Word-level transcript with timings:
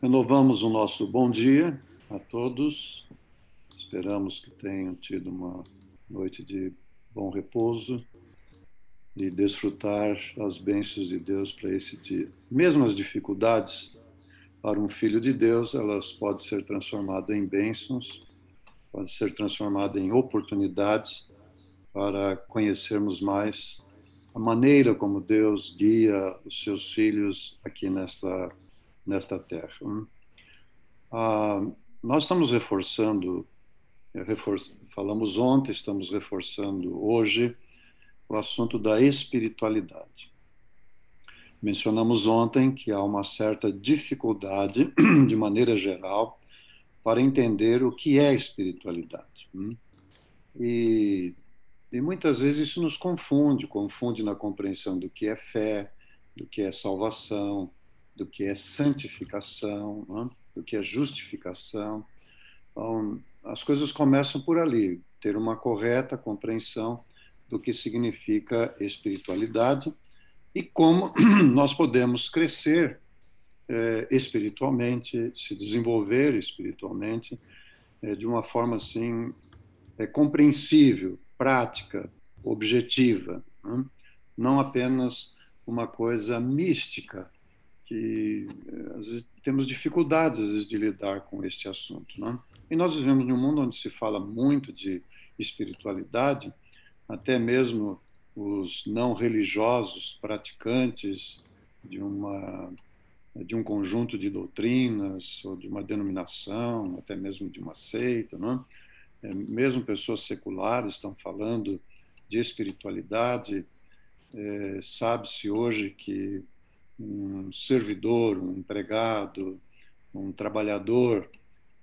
Renovamos 0.00 0.62
o 0.62 0.70
nosso 0.70 1.04
bom 1.08 1.28
dia 1.28 1.76
a 2.08 2.20
todos. 2.20 3.04
Esperamos 3.76 4.38
que 4.38 4.48
tenham 4.48 4.94
tido 4.94 5.28
uma 5.28 5.64
noite 6.08 6.40
de 6.44 6.72
bom 7.12 7.30
repouso 7.30 8.00
e 9.16 9.28
desfrutar 9.28 10.16
as 10.38 10.56
bênçãos 10.56 11.08
de 11.08 11.18
Deus 11.18 11.52
para 11.52 11.74
esse 11.74 11.96
dia. 12.00 12.30
Mesmo 12.48 12.84
as 12.84 12.94
dificuldades 12.94 13.98
para 14.62 14.78
um 14.78 14.88
filho 14.88 15.20
de 15.20 15.32
Deus, 15.32 15.74
elas 15.74 16.12
podem 16.12 16.44
ser 16.44 16.64
transformadas 16.64 17.34
em 17.34 17.44
bênçãos, 17.44 18.24
podem 18.92 19.08
ser 19.08 19.34
transformadas 19.34 20.00
em 20.00 20.12
oportunidades 20.12 21.26
para 21.92 22.36
conhecermos 22.36 23.20
mais 23.20 23.84
a 24.32 24.38
maneira 24.38 24.94
como 24.94 25.20
Deus 25.20 25.74
guia 25.76 26.36
os 26.44 26.62
seus 26.62 26.92
filhos 26.92 27.58
aqui 27.64 27.90
nesta 27.90 28.48
nesta 29.08 29.38
terra. 29.38 29.72
Hum? 29.82 30.06
Ah, 31.10 31.66
nós 32.02 32.24
estamos 32.24 32.50
reforçando, 32.50 33.46
refor 34.14 34.58
falamos 34.94 35.38
ontem, 35.38 35.72
estamos 35.72 36.10
reforçando 36.10 37.02
hoje 37.02 37.56
o 38.28 38.36
assunto 38.36 38.78
da 38.78 39.00
espiritualidade. 39.00 40.30
Mencionamos 41.60 42.26
ontem 42.26 42.72
que 42.72 42.92
há 42.92 43.02
uma 43.02 43.24
certa 43.24 43.72
dificuldade, 43.72 44.92
de 45.26 45.34
maneira 45.34 45.76
geral, 45.76 46.38
para 47.02 47.20
entender 47.20 47.82
o 47.82 47.90
que 47.90 48.18
é 48.18 48.34
espiritualidade. 48.34 49.48
Hum? 49.54 49.74
E, 50.60 51.34
e 51.90 52.00
muitas 52.00 52.40
vezes 52.40 52.68
isso 52.68 52.82
nos 52.82 52.96
confunde 52.96 53.66
confunde 53.66 54.22
na 54.22 54.34
compreensão 54.34 54.98
do 54.98 55.08
que 55.08 55.26
é 55.26 55.36
fé, 55.36 55.90
do 56.36 56.46
que 56.46 56.62
é 56.62 56.70
salvação, 56.70 57.70
do 58.18 58.26
que 58.26 58.44
é 58.44 58.54
santificação, 58.54 60.04
né? 60.08 60.28
do 60.56 60.62
que 60.62 60.76
é 60.76 60.82
justificação. 60.82 62.04
Então, 62.72 63.22
as 63.44 63.62
coisas 63.62 63.92
começam 63.92 64.40
por 64.40 64.58
ali, 64.58 65.00
ter 65.20 65.36
uma 65.36 65.56
correta 65.56 66.18
compreensão 66.18 67.04
do 67.48 67.58
que 67.60 67.72
significa 67.72 68.74
espiritualidade 68.80 69.94
e 70.52 70.62
como 70.62 71.14
nós 71.54 71.72
podemos 71.72 72.28
crescer 72.28 72.98
eh, 73.68 74.08
espiritualmente, 74.10 75.32
se 75.34 75.54
desenvolver 75.54 76.34
espiritualmente 76.34 77.38
eh, 78.02 78.16
de 78.16 78.26
uma 78.26 78.42
forma 78.42 78.76
assim 78.76 79.32
é, 79.96 80.06
compreensível, 80.06 81.18
prática, 81.36 82.10
objetiva, 82.42 83.44
né? 83.64 83.84
não 84.36 84.58
apenas 84.58 85.32
uma 85.66 85.86
coisa 85.86 86.40
mística 86.40 87.30
que 87.88 88.46
eh, 88.66 88.96
às 88.98 89.06
vezes 89.06 89.26
temos 89.42 89.66
dificuldades 89.66 90.38
às 90.38 90.48
vezes, 90.50 90.66
de 90.66 90.76
lidar 90.76 91.22
com 91.22 91.42
este 91.42 91.68
assunto, 91.68 92.20
não? 92.20 92.40
E 92.70 92.76
nós 92.76 92.94
vivemos 92.94 93.26
num 93.26 93.36
mundo 93.36 93.62
onde 93.62 93.76
se 93.76 93.88
fala 93.88 94.20
muito 94.20 94.70
de 94.70 95.02
espiritualidade, 95.38 96.52
até 97.08 97.38
mesmo 97.38 97.98
os 98.36 98.84
não 98.86 99.14
religiosos 99.14 100.18
praticantes 100.20 101.42
de 101.82 101.98
uma 102.00 102.70
de 103.34 103.54
um 103.54 103.62
conjunto 103.62 104.18
de 104.18 104.28
doutrinas 104.28 105.44
ou 105.44 105.56
de 105.56 105.68
uma 105.68 105.80
denominação, 105.80 106.96
até 106.98 107.14
mesmo 107.14 107.48
de 107.48 107.60
uma 107.60 107.74
seita, 107.74 108.36
não? 108.36 108.64
É, 109.22 109.32
mesmo 109.32 109.82
pessoas 109.82 110.22
seculares 110.22 110.94
estão 110.94 111.14
falando 111.14 111.80
de 112.28 112.38
espiritualidade. 112.38 113.64
É, 114.34 114.80
Sabe-se 114.82 115.48
hoje 115.48 115.90
que 115.90 116.42
um 116.98 117.52
servidor, 117.52 118.38
um 118.38 118.58
empregado, 118.58 119.60
um 120.14 120.32
trabalhador, 120.32 121.30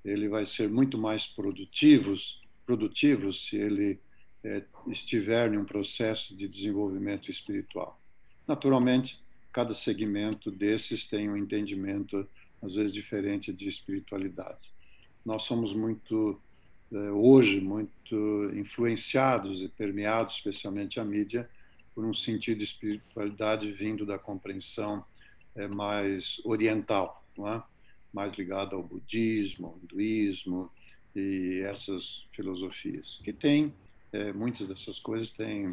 ele 0.04 0.28
vai 0.28 0.46
ser 0.46 0.70
muito 0.70 0.98
mais 0.98 1.26
produtivo, 1.26 2.16
produtivo 2.66 3.34
se 3.34 3.56
ele 3.56 4.00
é, 4.44 4.64
estiver 4.88 5.54
em 5.54 5.58
um 5.58 5.66
processo 5.66 6.36
de 6.36 6.48
desenvolvimento 6.48 7.32
espiritual. 7.32 8.00
Naturalmente, 8.48 9.20
cada 9.52 9.74
segmento 9.74 10.52
desses 10.52 11.06
tem 11.06 11.30
um 11.30 11.38
entendimento 11.38 12.28
às 12.62 12.76
vezes 12.76 12.94
diferente 12.94 13.54
de 13.54 13.68
espiritualidade. 13.68 14.70
Nós 15.26 15.44
somos 15.44 15.74
muito 15.74 16.40
é, 16.92 17.12
hoje 17.12 17.60
muito 17.60 18.52
influenciados 18.54 19.62
e 19.62 19.68
permeados, 19.68 20.36
especialmente 20.36 21.00
a 21.00 21.06
mídia, 21.06 21.50
por 21.96 22.06
um 22.06 22.14
sentido 22.14 22.60
de 22.60 22.66
espiritualidade 22.66 23.72
vindo 23.72 24.06
da 24.06 24.20
compreensão 24.20 25.04
é, 25.56 25.68
mais 25.68 26.42
oriental, 26.44 27.26
é? 27.40 27.62
mais 28.14 28.34
ligada 28.34 28.76
ao 28.76 28.84
budismo, 28.84 29.68
ao 29.68 29.80
hinduísmo 29.82 30.72
e 31.16 31.62
essas 31.66 32.26
filosofias, 32.34 33.20
que 33.24 33.34
tem 33.34 33.74
é, 34.12 34.32
muitas 34.32 34.68
dessas 34.68 35.00
coisas 35.00 35.30
têm, 35.30 35.70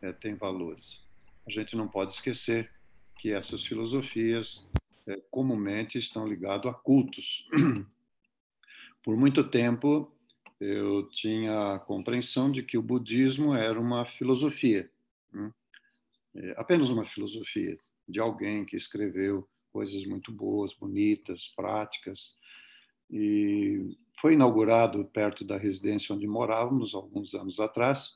é, 0.00 0.12
têm 0.12 0.34
valores. 0.34 1.00
A 1.46 1.50
gente 1.50 1.76
não 1.76 1.88
pode 1.88 2.12
esquecer 2.12 2.70
que 3.18 3.32
essas 3.32 3.64
filosofias 3.64 4.66
é, 5.06 5.20
comumente 5.30 5.98
estão 5.98 6.26
ligadas 6.26 6.72
a 6.72 6.74
cultos. 6.74 7.46
Por 9.02 9.16
muito 9.16 9.42
tempo, 9.42 10.10
eu 10.60 11.08
tinha 11.10 11.74
a 11.74 11.78
compreensão 11.78 12.50
de 12.50 12.62
que 12.62 12.78
o 12.78 12.82
budismo 12.82 13.54
era 13.54 13.78
uma 13.80 14.04
filosofia. 14.04 14.90
Hum? 15.34 15.50
é, 16.34 16.54
apenas 16.56 16.90
uma 16.90 17.04
filosofia 17.04 17.78
de 18.08 18.20
alguém 18.20 18.64
que 18.64 18.76
escreveu 18.76 19.48
coisas 19.72 20.04
muito 20.06 20.30
boas, 20.30 20.74
bonitas, 20.74 21.48
práticas. 21.56 22.34
E 23.10 23.96
foi 24.20 24.34
inaugurado 24.34 25.04
perto 25.06 25.44
da 25.44 25.56
residência 25.56 26.14
onde 26.14 26.26
morávamos 26.26 26.94
alguns 26.94 27.34
anos 27.34 27.58
atrás 27.58 28.12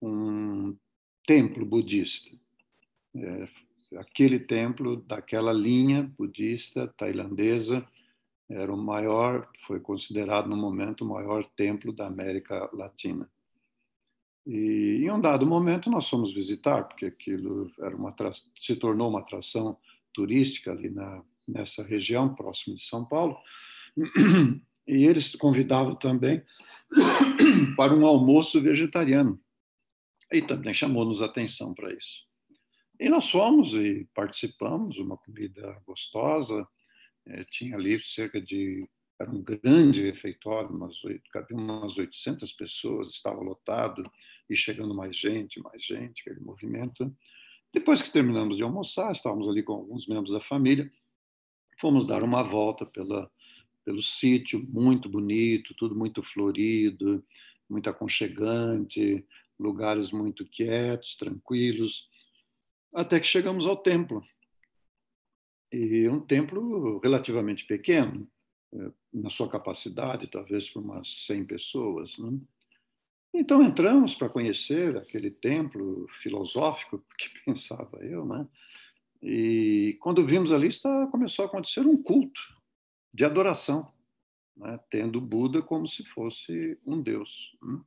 um 0.00 0.76
templo 1.24 1.64
budista. 1.64 2.30
É, 3.14 3.48
aquele 3.98 4.38
templo 4.38 4.96
daquela 4.96 5.52
linha 5.52 6.02
budista 6.18 6.86
tailandesa 6.96 7.86
era 8.48 8.72
o 8.72 8.76
maior, 8.76 9.50
foi 9.66 9.80
considerado 9.80 10.48
no 10.48 10.56
momento 10.56 11.04
o 11.04 11.08
maior 11.08 11.44
templo 11.56 11.92
da 11.92 12.06
América 12.06 12.70
Latina. 12.72 13.28
E 14.46 15.02
em 15.02 15.10
um 15.10 15.20
dado 15.20 15.44
momento 15.44 15.90
nós 15.90 16.08
fomos 16.08 16.32
visitar, 16.32 16.84
porque 16.84 17.06
aquilo 17.06 17.70
era 17.80 17.96
uma 17.96 18.14
se 18.56 18.76
tornou 18.76 19.10
uma 19.10 19.18
atração 19.18 19.76
turística 20.14 20.70
ali 20.70 20.88
na, 20.88 21.22
nessa 21.48 21.82
região, 21.82 22.34
próximo 22.34 22.76
de 22.76 22.82
São 22.82 23.04
Paulo. 23.04 23.36
E 24.88 25.04
eles 25.04 25.34
convidavam 25.34 25.96
também 25.96 26.40
para 27.76 27.92
um 27.92 28.06
almoço 28.06 28.62
vegetariano. 28.62 29.40
E 30.32 30.40
também 30.40 30.72
chamou-nos 30.72 31.22
atenção 31.22 31.74
para 31.74 31.92
isso. 31.92 32.24
E 33.00 33.08
nós 33.08 33.28
fomos 33.28 33.74
e 33.74 34.08
participamos, 34.14 34.98
uma 34.98 35.16
comida 35.16 35.82
gostosa. 35.84 36.64
É, 37.26 37.42
tinha 37.50 37.74
ali 37.74 38.00
cerca 38.00 38.40
de 38.40 38.88
era 39.18 39.30
um 39.30 39.42
grande 39.42 40.02
refeitório, 40.02 40.70
umas, 40.70 40.94
cabia 41.32 41.56
umas 41.56 41.96
800 41.96 42.52
pessoas, 42.52 43.08
estava 43.08 43.40
lotado 43.40 44.10
e 44.48 44.54
chegando 44.56 44.94
mais 44.94 45.16
gente, 45.16 45.60
mais 45.60 45.82
gente, 45.82 46.20
aquele 46.20 46.40
movimento. 46.40 47.14
Depois 47.72 48.02
que 48.02 48.10
terminamos 48.10 48.56
de 48.56 48.62
almoçar, 48.62 49.12
estávamos 49.12 49.48
ali 49.48 49.62
com 49.62 49.72
alguns 49.72 50.06
membros 50.06 50.32
da 50.32 50.40
família, 50.40 50.90
fomos 51.80 52.06
dar 52.06 52.22
uma 52.22 52.42
volta 52.42 52.84
pela, 52.84 53.30
pelo 53.84 54.02
sítio, 54.02 54.66
muito 54.68 55.08
bonito, 55.08 55.74
tudo 55.74 55.94
muito 55.94 56.22
florido, 56.22 57.24
muito 57.68 57.88
aconchegante, 57.88 59.24
lugares 59.58 60.10
muito 60.10 60.46
quietos, 60.46 61.16
tranquilos, 61.16 62.08
até 62.94 63.18
que 63.18 63.26
chegamos 63.26 63.66
ao 63.66 63.76
templo. 63.76 64.22
E 65.72 66.06
um 66.08 66.20
templo 66.20 66.98
relativamente 66.98 67.66
pequeno, 67.66 68.30
na 69.12 69.30
sua 69.30 69.48
capacidade, 69.48 70.26
talvez 70.26 70.68
para 70.68 70.82
umas 70.82 71.26
100 71.26 71.44
pessoas. 71.44 72.18
Né? 72.18 72.38
Então 73.34 73.62
entramos 73.62 74.14
para 74.14 74.28
conhecer 74.28 74.96
aquele 74.96 75.30
templo 75.30 76.06
filosófico, 76.20 77.04
que 77.18 77.28
pensava 77.44 77.98
eu, 78.04 78.24
né? 78.24 78.46
E 79.22 79.96
quando 80.00 80.26
vimos 80.26 80.52
ali, 80.52 80.68
está, 80.68 81.06
começou 81.06 81.44
a 81.44 81.48
acontecer 81.48 81.80
um 81.80 82.00
culto 82.00 82.40
de 83.14 83.24
adoração, 83.24 83.90
né? 84.56 84.78
tendo 84.90 85.20
Buda 85.20 85.62
como 85.62 85.86
se 85.88 86.04
fosse 86.04 86.78
um 86.86 87.00
deus. 87.00 87.56
Né? 87.62 87.80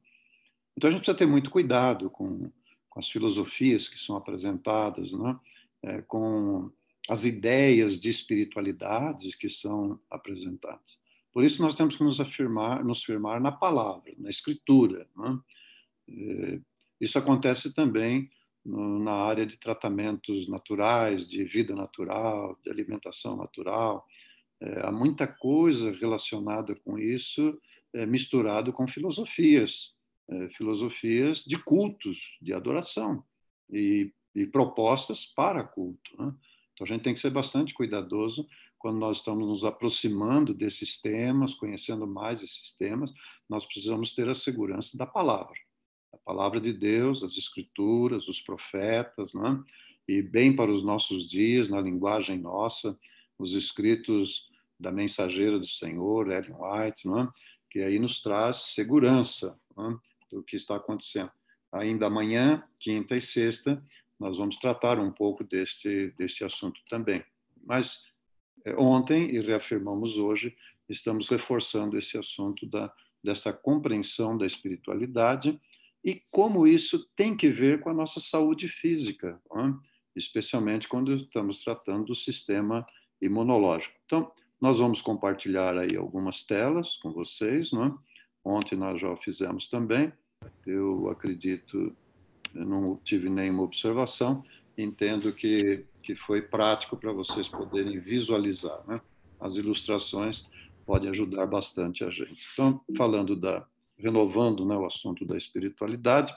Então 0.76 0.88
a 0.88 0.92
gente 0.92 1.02
precisa 1.02 1.18
ter 1.18 1.28
muito 1.28 1.52
cuidado 1.52 2.10
com, 2.10 2.52
com 2.90 3.00
as 3.00 3.10
filosofias 3.10 3.88
que 3.88 4.00
são 4.00 4.16
apresentadas, 4.16 5.14
né? 5.14 5.40
É, 5.82 6.02
com 6.02 6.72
as 7.10 7.26
ideias 7.26 8.00
de 8.00 8.10
espiritualidade 8.10 9.36
que 9.38 9.50
são 9.50 10.00
apresentadas. 10.10 11.00
Por 11.34 11.44
isso 11.44 11.62
nós 11.62 11.76
temos 11.76 11.96
que 11.96 12.04
nos 12.04 12.20
afirmar, 12.20 12.84
nos 12.84 13.04
firmar 13.04 13.42
na 13.42 13.52
palavra, 13.52 14.14
na 14.18 14.30
escritura. 14.30 15.08
Né? 15.18 16.62
Isso 17.02 17.18
acontece 17.18 17.74
também 17.74 18.30
na 18.64 19.14
área 19.14 19.46
de 19.46 19.58
tratamentos 19.58 20.48
naturais, 20.48 21.28
de 21.28 21.44
vida 21.44 21.76
natural, 21.76 22.58
de 22.64 22.70
alimentação 22.70 23.36
natural, 23.36 24.06
é, 24.62 24.86
há 24.86 24.92
muita 24.92 25.26
coisa 25.26 25.92
relacionada 25.92 26.76
com 26.76 27.00
isso, 27.00 27.58
é, 27.94 28.06
misturado 28.06 28.74
com 28.74 28.88
filosofias, 28.88 29.96
é, 30.28 30.50
filosofias 30.50 31.44
de 31.46 31.58
cultos, 31.58 32.38
de 32.42 32.54
adoração 32.54 33.24
e, 33.70 34.12
e 34.36 34.46
propostas 34.46 35.26
para 35.26 35.64
culto. 35.64 36.12
Né? 36.22 36.34
Então 36.80 36.86
a 36.86 36.88
gente 36.96 37.04
tem 37.04 37.14
que 37.14 37.20
ser 37.20 37.30
bastante 37.30 37.74
cuidadoso 37.74 38.48
quando 38.78 39.00
nós 39.00 39.18
estamos 39.18 39.46
nos 39.46 39.66
aproximando 39.66 40.54
desses 40.54 41.00
temas, 41.02 41.54
conhecendo 41.54 42.08
mais 42.08 42.42
esses 42.42 42.74
temas, 42.78 43.12
nós 43.50 43.66
precisamos 43.66 44.16
ter 44.16 44.30
a 44.30 44.34
segurança 44.34 44.98
da 44.98 45.06
palavra. 45.06 45.54
A 46.14 46.18
palavra 46.20 46.62
de 46.62 46.72
Deus, 46.72 47.22
as 47.22 47.36
escrituras, 47.38 48.30
os 48.30 48.40
profetas, 48.40 49.34
né? 49.34 49.62
e 50.08 50.22
bem 50.22 50.56
para 50.56 50.72
os 50.72 50.82
nossos 50.82 51.30
dias, 51.30 51.68
na 51.68 51.82
linguagem 51.82 52.40
nossa, 52.40 52.98
os 53.38 53.54
escritos 53.54 54.48
da 54.80 54.90
mensageira 54.90 55.60
do 55.60 55.68
Senhor, 55.68 56.32
Ellen 56.32 56.56
White, 56.56 57.10
né? 57.10 57.28
que 57.70 57.80
aí 57.80 58.00
nos 58.00 58.22
traz 58.22 58.74
segurança 58.74 59.60
né? 59.76 59.98
do 60.32 60.42
que 60.42 60.56
está 60.56 60.78
acontecendo. 60.78 61.32
Ainda 61.74 62.08
amanhã, 62.08 62.64
quinta 62.80 63.18
e 63.18 63.22
sexta, 63.22 63.84
nós 64.20 64.38
vamos 64.38 64.58
tratar 64.58 65.00
um 65.00 65.12
pouco 65.12 65.44
deste, 65.44 66.14
deste 66.18 66.44
assunto 66.44 66.80
também. 66.90 67.24
Mas 67.66 68.00
é, 68.66 68.76
ontem 68.76 69.36
e 69.36 69.40
reafirmamos 69.40 70.18
hoje, 70.18 70.56
estamos 70.88 71.28
reforçando 71.30 71.98
esse 71.98 72.18
assunto 72.18 72.66
da, 72.66 72.92
dessa 73.24 73.54
compreensão 73.54 74.38
da 74.38 74.46
espiritualidade 74.46 75.60
e 76.04 76.22
como 76.32 76.66
isso 76.66 77.08
tem 77.16 77.36
que 77.36 77.50
ver 77.50 77.82
com 77.82 77.90
a 77.90 77.94
nossa 77.94 78.20
saúde 78.20 78.68
física, 78.68 79.42
especialmente 80.16 80.88
quando 80.88 81.14
estamos 81.14 81.64
tratando 81.64 82.06
do 82.06 82.16
sistema 82.16 82.86
imunológico. 83.22 83.96
Então, 84.06 84.32
nós 84.62 84.80
vamos 84.80 85.02
compartilhar 85.02 85.78
aí 85.78 85.96
algumas 85.98 86.44
telas 86.44 86.96
com 86.98 87.12
vocês, 87.12 87.72
não 87.72 87.86
é? 87.86 87.94
Ontem 88.44 88.76
nós 88.76 89.00
já 89.00 89.16
fizemos 89.18 89.68
também. 89.68 90.12
Eu 90.66 91.10
acredito, 91.10 91.96
não 92.54 92.96
tive 92.98 93.30
nenhuma 93.30 93.64
observação, 93.64 94.44
entendo 94.78 95.32
que, 95.34 95.86
que 96.02 96.16
foi 96.16 96.42
prático 96.42 96.98
para 96.98 97.12
vocês 97.12 97.48
poderem 97.48 98.00
visualizar. 98.00 98.82
Né? 98.88 99.02
As 99.40 99.56
ilustrações 99.56 100.46
podem 100.86 101.10
ajudar 101.10 101.46
bastante 101.46 102.04
a 102.04 102.10
gente. 102.10 102.48
Então, 102.54 102.82
falando 102.98 103.36
da, 103.36 103.66
renovando 103.98 104.66
né, 104.66 104.76
o 104.76 104.86
assunto 104.86 105.26
da 105.26 105.38
espiritualidade, 105.38 106.36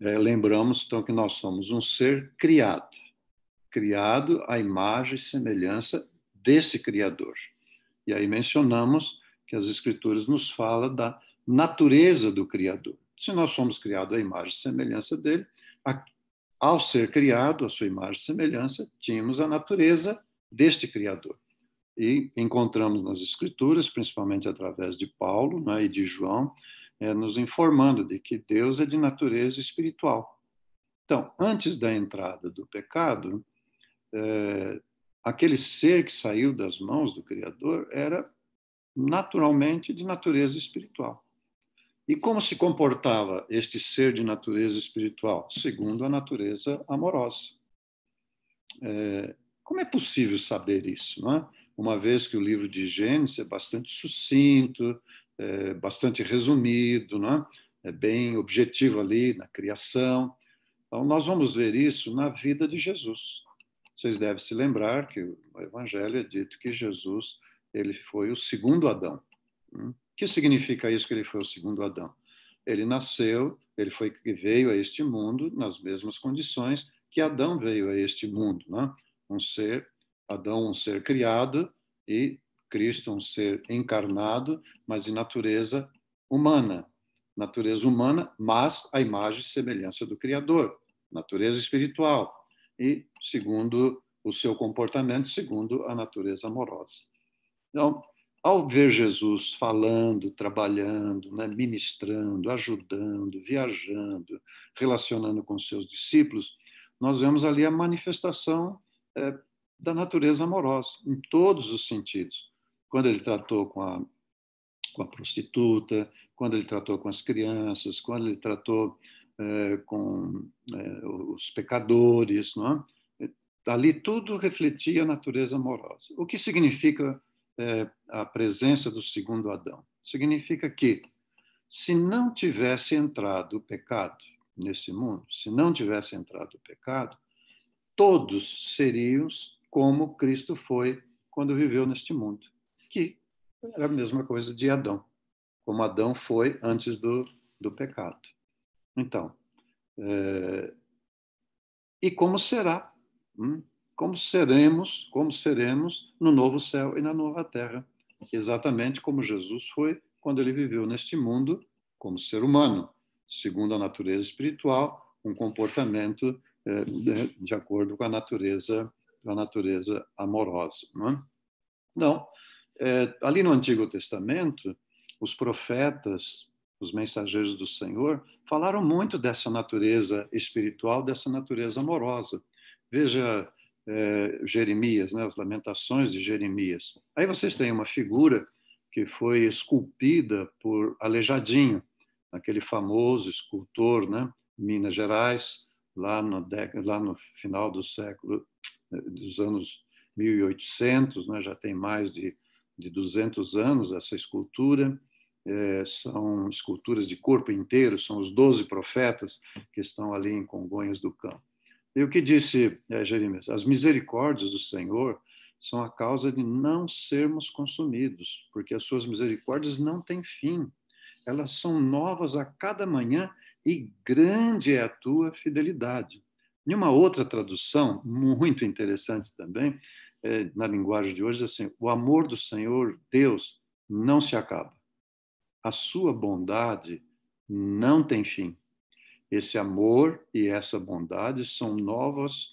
é, 0.00 0.16
lembramos 0.16 0.84
então 0.86 1.02
que 1.02 1.12
nós 1.12 1.34
somos 1.34 1.70
um 1.70 1.80
ser 1.80 2.32
criado, 2.38 2.96
criado 3.70 4.42
à 4.48 4.58
imagem 4.58 5.16
e 5.16 5.18
semelhança 5.18 6.08
desse 6.34 6.78
Criador. 6.78 7.34
E 8.06 8.12
aí 8.12 8.26
mencionamos 8.26 9.20
que 9.46 9.56
as 9.56 9.66
Escrituras 9.66 10.26
nos 10.26 10.50
falam 10.50 10.94
da 10.94 11.20
natureza 11.46 12.30
do 12.30 12.46
Criador. 12.46 12.96
Se 13.20 13.32
nós 13.32 13.50
somos 13.50 13.78
criados 13.78 14.16
à 14.16 14.18
imagem 14.18 14.48
e 14.48 14.52
semelhança 14.52 15.14
dele, 15.14 15.46
ao 16.58 16.80
ser 16.80 17.10
criado, 17.10 17.66
a 17.66 17.68
sua 17.68 17.86
imagem 17.86 18.14
e 18.14 18.24
semelhança, 18.24 18.90
tínhamos 18.98 19.42
a 19.42 19.46
natureza 19.46 20.18
deste 20.50 20.88
Criador. 20.88 21.38
E 21.98 22.32
encontramos 22.34 23.04
nas 23.04 23.18
Escrituras, 23.18 23.90
principalmente 23.90 24.48
através 24.48 24.96
de 24.96 25.06
Paulo 25.06 25.62
né, 25.62 25.84
e 25.84 25.88
de 25.88 26.02
João, 26.06 26.54
é, 26.98 27.12
nos 27.12 27.36
informando 27.36 28.06
de 28.06 28.18
que 28.18 28.38
Deus 28.38 28.80
é 28.80 28.86
de 28.86 28.96
natureza 28.96 29.60
espiritual. 29.60 30.40
Então, 31.04 31.30
antes 31.38 31.76
da 31.76 31.92
entrada 31.92 32.48
do 32.48 32.66
pecado, 32.68 33.44
é, 34.14 34.80
aquele 35.22 35.58
ser 35.58 36.06
que 36.06 36.12
saiu 36.12 36.54
das 36.54 36.78
mãos 36.78 37.14
do 37.14 37.22
Criador 37.22 37.86
era 37.92 38.26
naturalmente 38.96 39.92
de 39.92 40.06
natureza 40.06 40.56
espiritual. 40.56 41.22
E 42.10 42.16
como 42.16 42.42
se 42.42 42.56
comportava 42.56 43.46
este 43.48 43.78
ser 43.78 44.12
de 44.12 44.24
natureza 44.24 44.76
espiritual? 44.76 45.46
Segundo 45.48 46.04
a 46.04 46.08
natureza 46.08 46.84
amorosa. 46.88 47.50
É, 48.82 49.36
como 49.62 49.78
é 49.78 49.84
possível 49.84 50.36
saber 50.36 50.88
isso? 50.88 51.22
Não 51.22 51.36
é? 51.36 51.48
Uma 51.76 51.96
vez 51.96 52.26
que 52.26 52.36
o 52.36 52.40
livro 52.40 52.68
de 52.68 52.88
Gênesis 52.88 53.38
é 53.38 53.44
bastante 53.44 53.92
sucinto, 53.92 55.00
é 55.38 55.72
bastante 55.74 56.20
resumido, 56.24 57.16
não 57.16 57.32
é? 57.32 57.46
é 57.84 57.92
bem 57.92 58.36
objetivo 58.36 58.98
ali 58.98 59.34
na 59.34 59.46
criação. 59.46 60.34
Então, 60.88 61.04
nós 61.04 61.26
vamos 61.26 61.54
ver 61.54 61.76
isso 61.76 62.12
na 62.12 62.28
vida 62.28 62.66
de 62.66 62.76
Jesus. 62.76 63.44
Vocês 63.94 64.18
devem 64.18 64.40
se 64.40 64.52
lembrar 64.52 65.06
que 65.06 65.22
o 65.22 65.60
Evangelho 65.60 66.18
é 66.18 66.24
dito 66.24 66.58
que 66.58 66.72
Jesus 66.72 67.38
ele 67.72 67.94
foi 67.94 68.32
o 68.32 68.36
segundo 68.36 68.88
Adão. 68.88 69.22
Hum? 69.72 69.94
Que 70.20 70.26
significa 70.26 70.90
isso 70.90 71.08
que 71.08 71.14
ele 71.14 71.24
foi 71.24 71.40
o 71.40 71.44
segundo 71.44 71.82
Adão? 71.82 72.12
Ele 72.66 72.84
nasceu, 72.84 73.58
ele 73.74 73.90
foi 73.90 74.12
veio 74.22 74.70
a 74.70 74.76
este 74.76 75.02
mundo 75.02 75.50
nas 75.56 75.80
mesmas 75.80 76.18
condições 76.18 76.90
que 77.10 77.22
Adão 77.22 77.58
veio 77.58 77.88
a 77.88 77.96
este 77.96 78.26
mundo, 78.26 78.62
né? 78.68 78.92
Um 79.30 79.40
ser 79.40 79.88
Adão 80.28 80.68
um 80.68 80.74
ser 80.74 81.02
criado 81.02 81.72
e 82.06 82.38
Cristo 82.68 83.10
um 83.14 83.18
ser 83.18 83.62
encarnado, 83.70 84.62
mas 84.86 85.04
de 85.04 85.10
natureza 85.10 85.90
humana, 86.28 86.86
natureza 87.34 87.88
humana, 87.88 88.30
mas 88.38 88.90
a 88.92 89.00
imagem 89.00 89.40
e 89.40 89.44
semelhança 89.44 90.04
do 90.04 90.18
Criador, 90.18 90.78
natureza 91.10 91.58
espiritual 91.58 92.30
e 92.78 93.06
segundo 93.22 94.02
o 94.22 94.34
seu 94.34 94.54
comportamento, 94.54 95.30
segundo 95.30 95.86
a 95.86 95.94
natureza 95.94 96.46
amorosa. 96.46 97.08
Então, 97.70 98.02
ao 98.42 98.66
ver 98.66 98.90
Jesus 98.90 99.54
falando, 99.54 100.30
trabalhando, 100.30 101.34
né, 101.34 101.46
ministrando, 101.46 102.50
ajudando, 102.50 103.42
viajando, 103.42 104.40
relacionando 104.76 105.42
com 105.42 105.58
seus 105.58 105.86
discípulos, 105.86 106.56
nós 107.00 107.20
vemos 107.20 107.44
ali 107.44 107.64
a 107.64 107.70
manifestação 107.70 108.78
é, 109.16 109.38
da 109.78 109.94
natureza 109.94 110.44
amorosa, 110.44 110.90
em 111.06 111.20
todos 111.30 111.72
os 111.72 111.86
sentidos. 111.86 112.50
Quando 112.88 113.08
ele 113.08 113.20
tratou 113.20 113.66
com 113.66 113.82
a, 113.82 114.04
com 114.94 115.02
a 115.02 115.06
prostituta, 115.06 116.10
quando 116.34 116.56
ele 116.56 116.66
tratou 116.66 116.98
com 116.98 117.08
as 117.08 117.20
crianças, 117.20 118.00
quando 118.00 118.26
ele 118.26 118.36
tratou 118.36 118.98
é, 119.38 119.76
com 119.78 120.48
é, 120.74 121.06
os 121.06 121.50
pecadores, 121.50 122.54
não 122.56 122.86
é? 123.20 123.28
ali 123.66 123.92
tudo 123.92 124.36
refletia 124.36 125.02
a 125.02 125.06
natureza 125.06 125.56
amorosa. 125.56 126.06
O 126.16 126.26
que 126.26 126.38
significa 126.38 127.20
é, 127.60 127.90
a 128.08 128.24
presença 128.24 128.90
do 128.90 129.02
segundo 129.02 129.50
Adão. 129.50 129.84
Significa 130.02 130.70
que, 130.70 131.02
se 131.68 131.94
não 131.94 132.32
tivesse 132.32 132.96
entrado 132.96 133.58
o 133.58 133.60
pecado 133.60 134.24
nesse 134.56 134.92
mundo, 134.92 135.26
se 135.30 135.50
não 135.50 135.72
tivesse 135.72 136.16
entrado 136.16 136.54
o 136.54 136.60
pecado, 136.60 137.16
todos 137.94 138.74
seriam 138.74 139.28
como 139.70 140.14
Cristo 140.16 140.56
foi 140.56 141.02
quando 141.30 141.54
viveu 141.54 141.86
neste 141.86 142.12
mundo, 142.12 142.46
que 142.88 143.18
era 143.62 143.84
a 143.84 143.88
mesma 143.88 144.24
coisa 144.24 144.54
de 144.54 144.70
Adão, 144.70 145.04
como 145.64 145.82
Adão 145.82 146.14
foi 146.14 146.58
antes 146.62 146.96
do, 146.96 147.28
do 147.60 147.70
pecado. 147.70 148.20
Então, 148.96 149.36
é, 149.98 150.72
e 152.02 152.10
como 152.10 152.38
será? 152.38 152.92
Hum? 153.38 153.62
Como 154.00 154.16
seremos, 154.16 155.10
como 155.10 155.30
seremos 155.30 156.10
no 156.18 156.32
novo 156.32 156.58
céu 156.58 156.96
e 156.96 157.02
na 157.02 157.12
nova 157.12 157.44
terra, 157.44 157.86
exatamente 158.32 158.98
como 158.98 159.22
Jesus 159.22 159.68
foi 159.68 160.00
quando 160.22 160.40
ele 160.40 160.54
viveu 160.54 160.86
neste 160.86 161.14
mundo 161.16 161.62
como 161.98 162.18
ser 162.18 162.42
humano, 162.42 162.88
segundo 163.28 163.74
a 163.74 163.78
natureza 163.78 164.22
espiritual, 164.22 165.14
um 165.22 165.34
comportamento 165.34 166.40
é, 166.64 166.82
de, 166.86 167.54
acordo 167.54 167.94
com 167.94 168.02
a 168.02 168.08
natureza, 168.08 168.90
a 169.26 169.34
natureza 169.34 170.02
amorosa. 170.16 170.86
Não 170.94 171.10
é? 171.10 171.22
Então, 171.94 172.26
é, 172.80 173.14
ali 173.22 173.42
no 173.42 173.52
Antigo 173.52 173.86
Testamento, 173.86 174.74
os 175.20 175.34
profetas, 175.34 176.50
os 176.80 176.90
mensageiros 176.94 177.54
do 177.58 177.66
Senhor, 177.66 178.24
falaram 178.48 178.82
muito 178.82 179.18
dessa 179.18 179.50
natureza 179.50 180.26
espiritual, 180.32 181.02
dessa 181.02 181.28
natureza 181.28 181.80
amorosa. 181.80 182.42
Veja 182.90 183.46
é, 183.90 184.40
Jeremias, 184.46 185.12
né, 185.12 185.26
as 185.26 185.34
Lamentações 185.34 186.12
de 186.12 186.22
Jeremias. 186.22 186.96
Aí 187.16 187.26
vocês 187.26 187.56
têm 187.56 187.72
uma 187.72 187.84
figura 187.84 188.46
que 188.92 189.04
foi 189.04 189.40
esculpida 189.44 190.48
por 190.60 190.96
Alejadinho, 191.00 191.82
aquele 192.30 192.60
famoso 192.60 193.28
escultor, 193.28 194.08
né, 194.08 194.32
Minas 194.56 194.94
Gerais, 194.94 195.66
lá 195.96 196.22
no, 196.22 196.46
lá 196.84 197.00
no 197.00 197.16
final 197.16 197.70
do 197.70 197.82
século, 197.82 198.46
dos 198.90 199.40
anos 199.40 199.84
1800, 200.16 201.26
né, 201.26 201.42
já 201.42 201.56
tem 201.56 201.74
mais 201.74 202.12
de, 202.12 202.36
de 202.78 202.90
200 202.90 203.56
anos 203.56 203.92
essa 203.92 204.14
escultura. 204.14 205.00
É, 205.46 205.84
são 205.86 206.48
esculturas 206.48 207.08
de 207.08 207.16
corpo 207.16 207.50
inteiro, 207.50 207.98
são 207.98 208.18
os 208.18 208.30
doze 208.30 208.64
profetas 208.64 209.40
que 209.72 209.80
estão 209.80 210.12
ali 210.12 210.30
em 210.30 210.44
Congonhas 210.44 211.00
do 211.00 211.10
Campo. 211.10 211.42
E 211.94 212.02
o 212.02 212.08
que 212.08 212.20
disse 212.20 212.80
é, 212.88 213.04
Jeremias? 213.04 213.48
As 213.48 213.64
misericórdias 213.64 214.52
do 214.52 214.58
Senhor 214.58 215.20
são 215.58 215.82
a 215.82 215.90
causa 215.90 216.32
de 216.32 216.42
não 216.42 216.88
sermos 216.88 217.50
consumidos, 217.50 218.48
porque 218.52 218.74
as 218.74 218.84
suas 218.84 219.04
misericórdias 219.04 219.78
não 219.78 220.00
têm 220.00 220.22
fim. 220.22 220.70
Elas 221.26 221.52
são 221.52 221.80
novas 221.80 222.34
a 222.36 222.44
cada 222.44 222.86
manhã 222.86 223.30
e 223.64 223.92
grande 224.04 224.74
é 224.74 224.82
a 224.82 224.88
tua 224.88 225.32
fidelidade. 225.32 226.24
Em 226.66 226.74
uma 226.74 226.90
outra 226.90 227.24
tradução, 227.24 228.02
muito 228.04 228.64
interessante 228.64 229.34
também, 229.36 229.78
é, 230.22 230.50
na 230.54 230.66
linguagem 230.66 231.14
de 231.14 231.22
hoje, 231.22 231.44
assim: 231.44 231.70
o 231.78 231.88
amor 231.88 232.26
do 232.26 232.36
Senhor, 232.36 232.98
Deus, 233.10 233.60
não 233.88 234.20
se 234.20 234.36
acaba. 234.36 234.72
A 235.62 235.70
sua 235.70 236.12
bondade 236.12 237.02
não 237.48 238.02
tem 238.02 238.24
fim. 238.24 238.56
Esse 239.30 239.58
amor 239.58 240.20
e 240.34 240.48
essa 240.48 240.78
bondade 240.78 241.44
são 241.44 241.76
novos, 241.76 242.52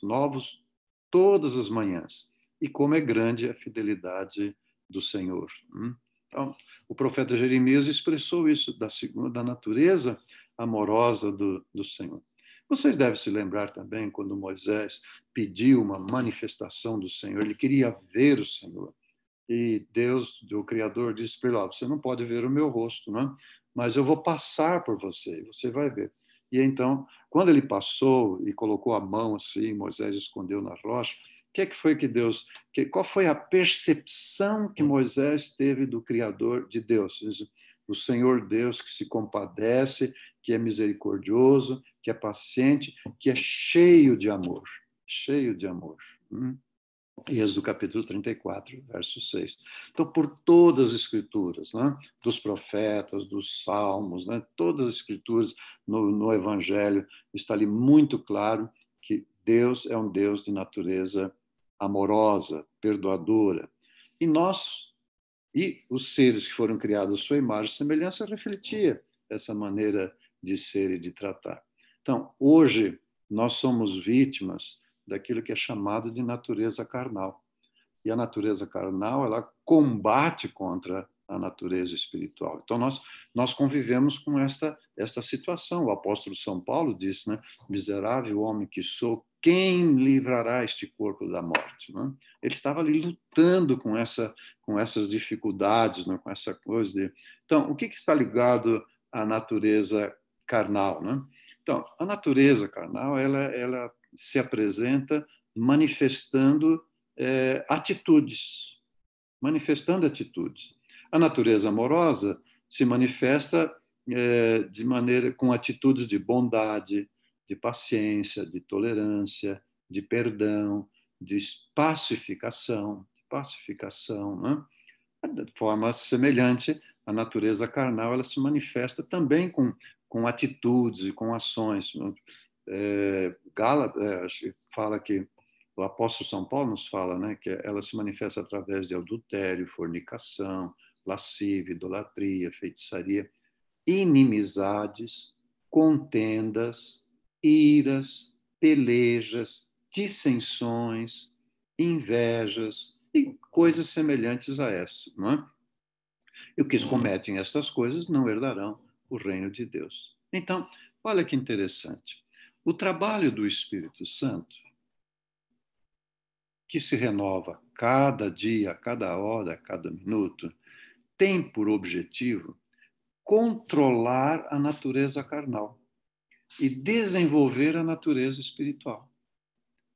todas 1.10 1.58
as 1.58 1.70
manhãs. 1.70 2.30
E 2.62 2.70
como 2.70 2.96
é 2.96 3.02
grande 3.02 3.50
a 3.50 3.54
fidelidade 3.54 4.56
do 4.90 5.02
Senhor. 5.02 5.52
Hum? 5.74 5.96
Então, 6.28 6.56
o 6.88 6.96
profeta 6.96 7.38
Jeremias 7.38 7.88
expressou 7.88 8.50
isso 8.50 8.78
da 8.78 8.88
da 9.32 9.44
natureza 9.44 10.20
amorosa 10.58 11.32
do, 11.32 11.66
do 11.74 11.84
Senhor. 11.84 12.22
Vocês 12.70 12.98
devem 12.98 13.16
se 13.16 13.30
lembrar 13.30 13.70
também 13.70 14.12
quando 14.12 14.36
Moisés 14.36 15.02
pediu 15.34 15.82
uma 15.82 15.98
manifestação 15.98 17.00
do 17.00 17.10
Senhor, 17.10 17.42
ele 17.42 17.56
queria 17.56 17.96
ver 18.14 18.40
o 18.40 18.46
Senhor. 18.46 18.94
E 19.50 19.88
Deus, 19.94 20.42
o 20.52 20.64
Criador, 20.64 21.14
disse 21.14 21.40
para 21.40 21.50
ele: 21.50 21.68
Você 21.68 21.88
não 21.88 21.98
pode 21.98 22.26
ver 22.26 22.44
o 22.44 22.50
meu 22.50 22.68
rosto, 22.68 23.10
não 23.12 23.22
é? 23.22 23.36
mas 23.74 23.96
eu 23.96 24.04
vou 24.04 24.18
passar 24.18 24.84
por 24.84 25.00
você, 25.00 25.44
você 25.44 25.70
vai 25.70 25.88
ver. 25.90 26.12
E 26.52 26.62
então, 26.62 27.06
quando 27.30 27.50
ele 27.50 27.62
passou 27.62 28.42
e 28.48 28.54
colocou 28.54 28.94
a 28.94 29.00
mão 29.00 29.36
assim, 29.36 29.74
Moisés 29.74 30.16
escondeu 30.16 30.62
na 30.62 30.76
rocha, 30.84 31.16
o 31.50 31.54
que, 31.54 31.62
é 31.62 31.66
que 31.66 31.76
foi 31.76 31.96
que 31.96 32.08
Deus, 32.08 32.46
que, 32.72 32.86
qual 32.86 33.04
foi 33.04 33.28
a 33.28 33.36
percepção 33.36 34.72
que 34.72 34.84
Moisés 34.84 35.50
teve 35.56 35.86
do 35.86 36.02
Criador 36.02 36.68
de 36.68 36.80
Deus? 36.80 37.20
O 37.88 37.96
Senhor 37.96 38.48
Deus 38.48 38.82
que 38.82 38.92
se 38.92 39.08
compadece, 39.08 40.14
que 40.44 40.54
é 40.54 40.58
misericordioso, 40.58 41.84
que 42.02 42.12
é 42.12 42.14
paciente, 42.14 42.96
que 43.20 43.30
é 43.30 43.36
cheio 43.36 44.16
de 44.16 44.30
amor, 44.30 44.64
cheio 45.06 45.56
de 45.56 45.68
amor. 45.68 45.98
Hum? 46.32 46.58
Êxodo 47.26 47.62
capítulo 47.62 48.04
34, 48.06 48.82
verso 48.88 49.20
6. 49.20 49.58
Então, 49.92 50.06
por 50.06 50.28
todas 50.46 50.90
as 50.90 50.96
escrituras, 50.96 51.74
né? 51.74 51.98
dos 52.24 52.40
profetas, 52.40 53.26
dos 53.26 53.64
salmos, 53.64 54.28
né? 54.28 54.46
todas 54.56 54.88
as 54.88 54.96
escrituras 54.96 55.56
no, 55.86 56.12
no 56.12 56.32
Evangelho, 56.32 57.06
está 57.34 57.54
ali 57.54 57.66
muito 57.66 58.20
claro 58.20 58.70
que 59.02 59.26
Deus 59.44 59.86
é 59.88 59.98
um 59.98 60.12
Deus 60.12 60.44
de 60.44 60.52
natureza 60.52 61.34
amorosa, 61.80 62.66
perdoadora. 62.80 63.70
E 64.20 64.28
nós, 64.28 64.94
e 65.54 65.84
os 65.90 66.14
seres 66.14 66.48
que 66.48 66.54
foram 66.54 66.78
criados 66.78 67.20
à 67.20 67.24
sua 67.24 67.38
imagem 67.38 67.74
e 67.74 67.78
semelhança, 67.78 68.26
refletia 68.26 69.04
essa 69.30 69.54
maneira 69.54 70.16
de 70.42 70.56
ser 70.56 70.92
e 70.92 71.00
de 71.00 71.12
tratar. 71.12 71.64
Então, 72.02 72.32
hoje, 72.40 73.00
nós 73.30 73.54
somos 73.54 73.98
vítimas 73.98 74.80
daquilo 75.08 75.42
que 75.42 75.52
é 75.52 75.56
chamado 75.56 76.12
de 76.12 76.22
natureza 76.22 76.86
carnal. 76.86 77.44
E 78.04 78.12
a 78.12 78.16
natureza 78.16 78.68
carnal, 78.68 79.26
ela 79.26 79.50
combate 79.66 80.48
contra 80.48 81.08
a 81.28 81.38
natureza 81.38 81.94
espiritual. 81.94 82.62
Então 82.64 82.78
nós 82.78 83.02
nós 83.36 83.54
convivemos 83.54 84.18
com 84.18 84.40
esta 84.40 84.78
esta 84.98 85.22
situação. 85.22 85.86
O 85.86 85.92
apóstolo 85.92 86.36
São 86.36 86.60
Paulo 86.60 86.98
disse, 86.98 87.30
né, 87.30 87.40
miserável 87.70 88.40
homem 88.40 88.66
que 88.66 88.82
sou, 88.82 89.26
quem 89.42 89.96
livrará 89.96 90.64
este 90.64 90.88
corpo 90.88 91.28
da 91.28 91.42
morte? 91.42 91.94
Né? 91.94 92.12
Ele 92.42 92.54
estava 92.54 92.80
ali 92.80 93.02
lutando 93.02 93.78
com 93.78 93.98
essa 93.98 94.34
com 94.62 94.80
essas 94.80 95.10
dificuldades, 95.10 96.06
né, 96.06 96.18
com 96.22 96.30
essa 96.30 96.54
coisa 96.54 96.94
de. 96.94 97.14
Então, 97.46 97.70
o 97.70 97.76
que, 97.76 97.88
que 97.88 97.96
está 97.96 98.14
ligado 98.14 98.84
à 99.12 99.26
natureza 99.26 100.14
carnal, 100.46 101.02
né? 101.02 101.22
Então, 101.62 101.86
a 102.00 102.06
natureza 102.06 102.68
carnal, 102.68 103.18
ela 103.18 103.40
ela 103.40 103.92
se 104.16 104.40
apresenta 104.40 105.26
manifestando 105.56 106.84
é, 107.18 107.66
atitudes, 107.70 108.78
manifestando 109.42 110.06
atitudes. 110.06 110.76
A 111.12 111.18
natureza 111.18 111.70
amorosa 111.70 112.40
se 112.70 112.86
manifesta 112.86 113.74
é, 114.10 114.60
de 114.64 114.86
maneira 114.86 115.32
com 115.32 115.52
atitudes 115.52 116.08
de 116.08 116.20
bondade, 116.20 117.10
de 117.48 117.56
paciência, 117.56 118.46
de 118.46 118.60
tolerância, 118.60 119.62
de 119.90 120.02
perdão, 120.02 120.88
de 121.20 121.38
pacificação, 121.74 123.06
de 123.16 123.22
pacificação, 123.30 124.40
né? 124.42 124.64
De 125.44 125.52
forma 125.58 125.92
semelhante, 125.94 126.80
a 127.06 127.12
natureza 127.12 127.68
carnal 127.68 128.14
ela 128.14 128.24
se 128.24 128.40
manifesta 128.40 129.02
também 129.02 129.50
com, 129.50 129.74
com 130.08 130.28
atitudes 130.28 131.08
e 131.08 131.12
com 131.12 131.34
ações. 131.34 131.92
É, 132.68 133.36
Gálatas 133.56 134.42
é, 134.44 134.54
fala 134.74 135.00
que 135.00 135.28
o 135.76 135.84
apóstolo 135.84 136.30
São 136.30 136.44
Paulo 136.44 136.72
nos 136.72 136.88
fala, 136.88 137.18
né, 137.18 137.36
que 137.36 137.50
ela 137.64 137.82
se 137.82 137.96
manifesta 137.96 138.42
através 138.42 138.88
de 138.88 138.96
adultério, 138.96 139.68
fornicação, 139.68 140.74
lascívia, 141.06 141.74
idolatria, 141.74 142.52
feitiçaria, 142.52 143.30
inimizades, 143.86 145.34
contendas, 145.70 147.06
iras, 147.42 148.34
pelejas, 148.60 149.72
dissensões, 149.92 151.32
invejas 151.78 152.98
e 153.14 153.38
coisas 153.52 153.90
semelhantes 153.90 154.60
a 154.60 154.70
essa, 154.70 155.12
não 155.16 155.32
é? 155.32 155.46
E 156.58 156.62
os 156.62 156.68
que 156.68 156.78
uhum. 156.78 156.90
cometem 156.90 157.38
estas 157.38 157.70
coisas 157.70 158.10
não 158.10 158.28
herdarão 158.28 158.80
o 159.10 159.18
reino 159.18 159.50
de 159.50 159.66
Deus. 159.66 160.16
Então, 160.34 160.68
olha 161.04 161.24
que 161.24 161.36
interessante. 161.36 162.24
O 162.68 162.74
trabalho 162.74 163.32
do 163.32 163.48
Espírito 163.48 164.06
Santo, 164.06 164.58
que 166.68 166.82
se 166.82 166.98
renova 166.98 167.62
cada 167.74 168.30
dia, 168.30 168.74
cada 168.74 169.16
hora, 169.16 169.56
cada 169.56 169.90
minuto, 169.90 170.54
tem 171.18 171.50
por 171.50 171.70
objetivo 171.70 172.60
controlar 173.24 174.46
a 174.52 174.60
natureza 174.60 175.24
carnal 175.24 175.80
e 176.60 176.68
desenvolver 176.68 177.78
a 177.78 177.84
natureza 177.86 178.42
espiritual. 178.42 179.10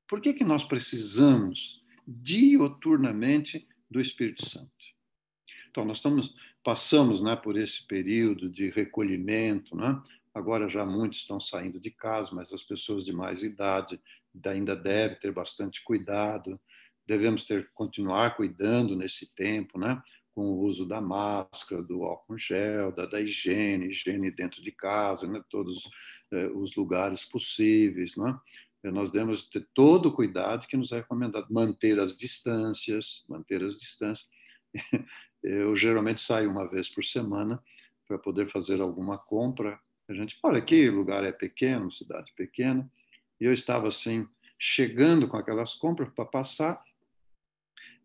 Por 0.08 0.22
que, 0.22 0.34
que 0.34 0.46
nós 0.46 0.64
precisamos 0.64 1.84
dioturnamente 2.08 3.68
do 3.90 4.00
Espírito 4.00 4.48
Santo? 4.48 4.72
Então, 5.70 5.84
nós 5.84 5.98
estamos, 5.98 6.34
passamos 6.64 7.22
né, 7.22 7.36
por 7.36 7.58
esse 7.58 7.86
período 7.86 8.50
de 8.50 8.70
recolhimento, 8.70 9.76
né, 9.76 10.02
Agora 10.34 10.70
já 10.70 10.86
muitos 10.86 11.20
estão 11.20 11.40
saindo 11.40 11.80
de 11.80 11.92
casa, 11.92 12.34
mas 12.34 12.54
as 12.54 12.64
pessoas 12.64 13.04
de 13.04 13.12
mais 13.12 13.44
idade 13.44 14.00
ainda 14.46 14.76
devem 14.76 15.20
ter 15.20 15.32
bastante 15.32 15.84
cuidado. 15.84 16.60
Devemos 17.06 17.44
ter 17.44 17.70
continuar 17.74 18.36
cuidando 18.38 18.96
nesse 18.96 19.34
tempo, 19.36 19.78
né? 19.78 20.02
Com 20.34 20.44
o 20.44 20.60
uso 20.62 20.86
da 20.86 21.02
máscara, 21.02 21.84
do 21.84 22.04
álcool 22.04 22.38
gel, 22.38 22.94
da, 22.94 23.06
da 23.06 23.20
higiene, 23.20 23.88
higiene 23.88 24.32
dentro 24.32 24.62
de 24.62 24.72
casa, 24.72 25.28
né? 25.28 25.44
Todos 25.50 25.82
eh, 26.32 26.48
os 26.56 26.76
lugares 26.76 27.26
possíveis, 27.26 28.16
né? 28.16 28.40
Nós 28.84 29.12
devemos 29.12 29.48
ter 29.48 29.68
todo 29.76 30.08
o 30.08 30.14
cuidado 30.14 30.66
que 30.66 30.78
nos 30.78 30.92
é 30.92 30.98
recomendado, 30.98 31.46
manter 31.52 32.00
as 32.00 32.16
distâncias, 32.16 33.24
manter 33.28 33.62
as 33.64 33.78
distâncias. 33.78 34.28
Eu 35.44 35.76
geralmente 35.76 36.22
saio 36.22 36.50
uma 36.50 36.68
vez 36.68 36.88
por 36.88 37.04
semana 37.04 37.62
para 38.08 38.18
poder 38.18 38.50
fazer 38.50 38.82
alguma 38.82 39.18
compra 39.18 39.80
a 40.12 40.16
gente, 40.16 40.38
olha, 40.44 40.64
o 40.64 40.96
lugar 40.96 41.24
é 41.24 41.32
pequeno, 41.32 41.92
cidade 41.92 42.32
pequena, 42.36 42.90
e 43.40 43.46
eu 43.46 43.54
estava 43.54 43.88
assim, 43.88 44.28
chegando 44.60 45.28
com 45.28 45.38
aquelas 45.38 45.74
compras 45.74 46.10
para 46.14 46.26
passar, 46.26 46.84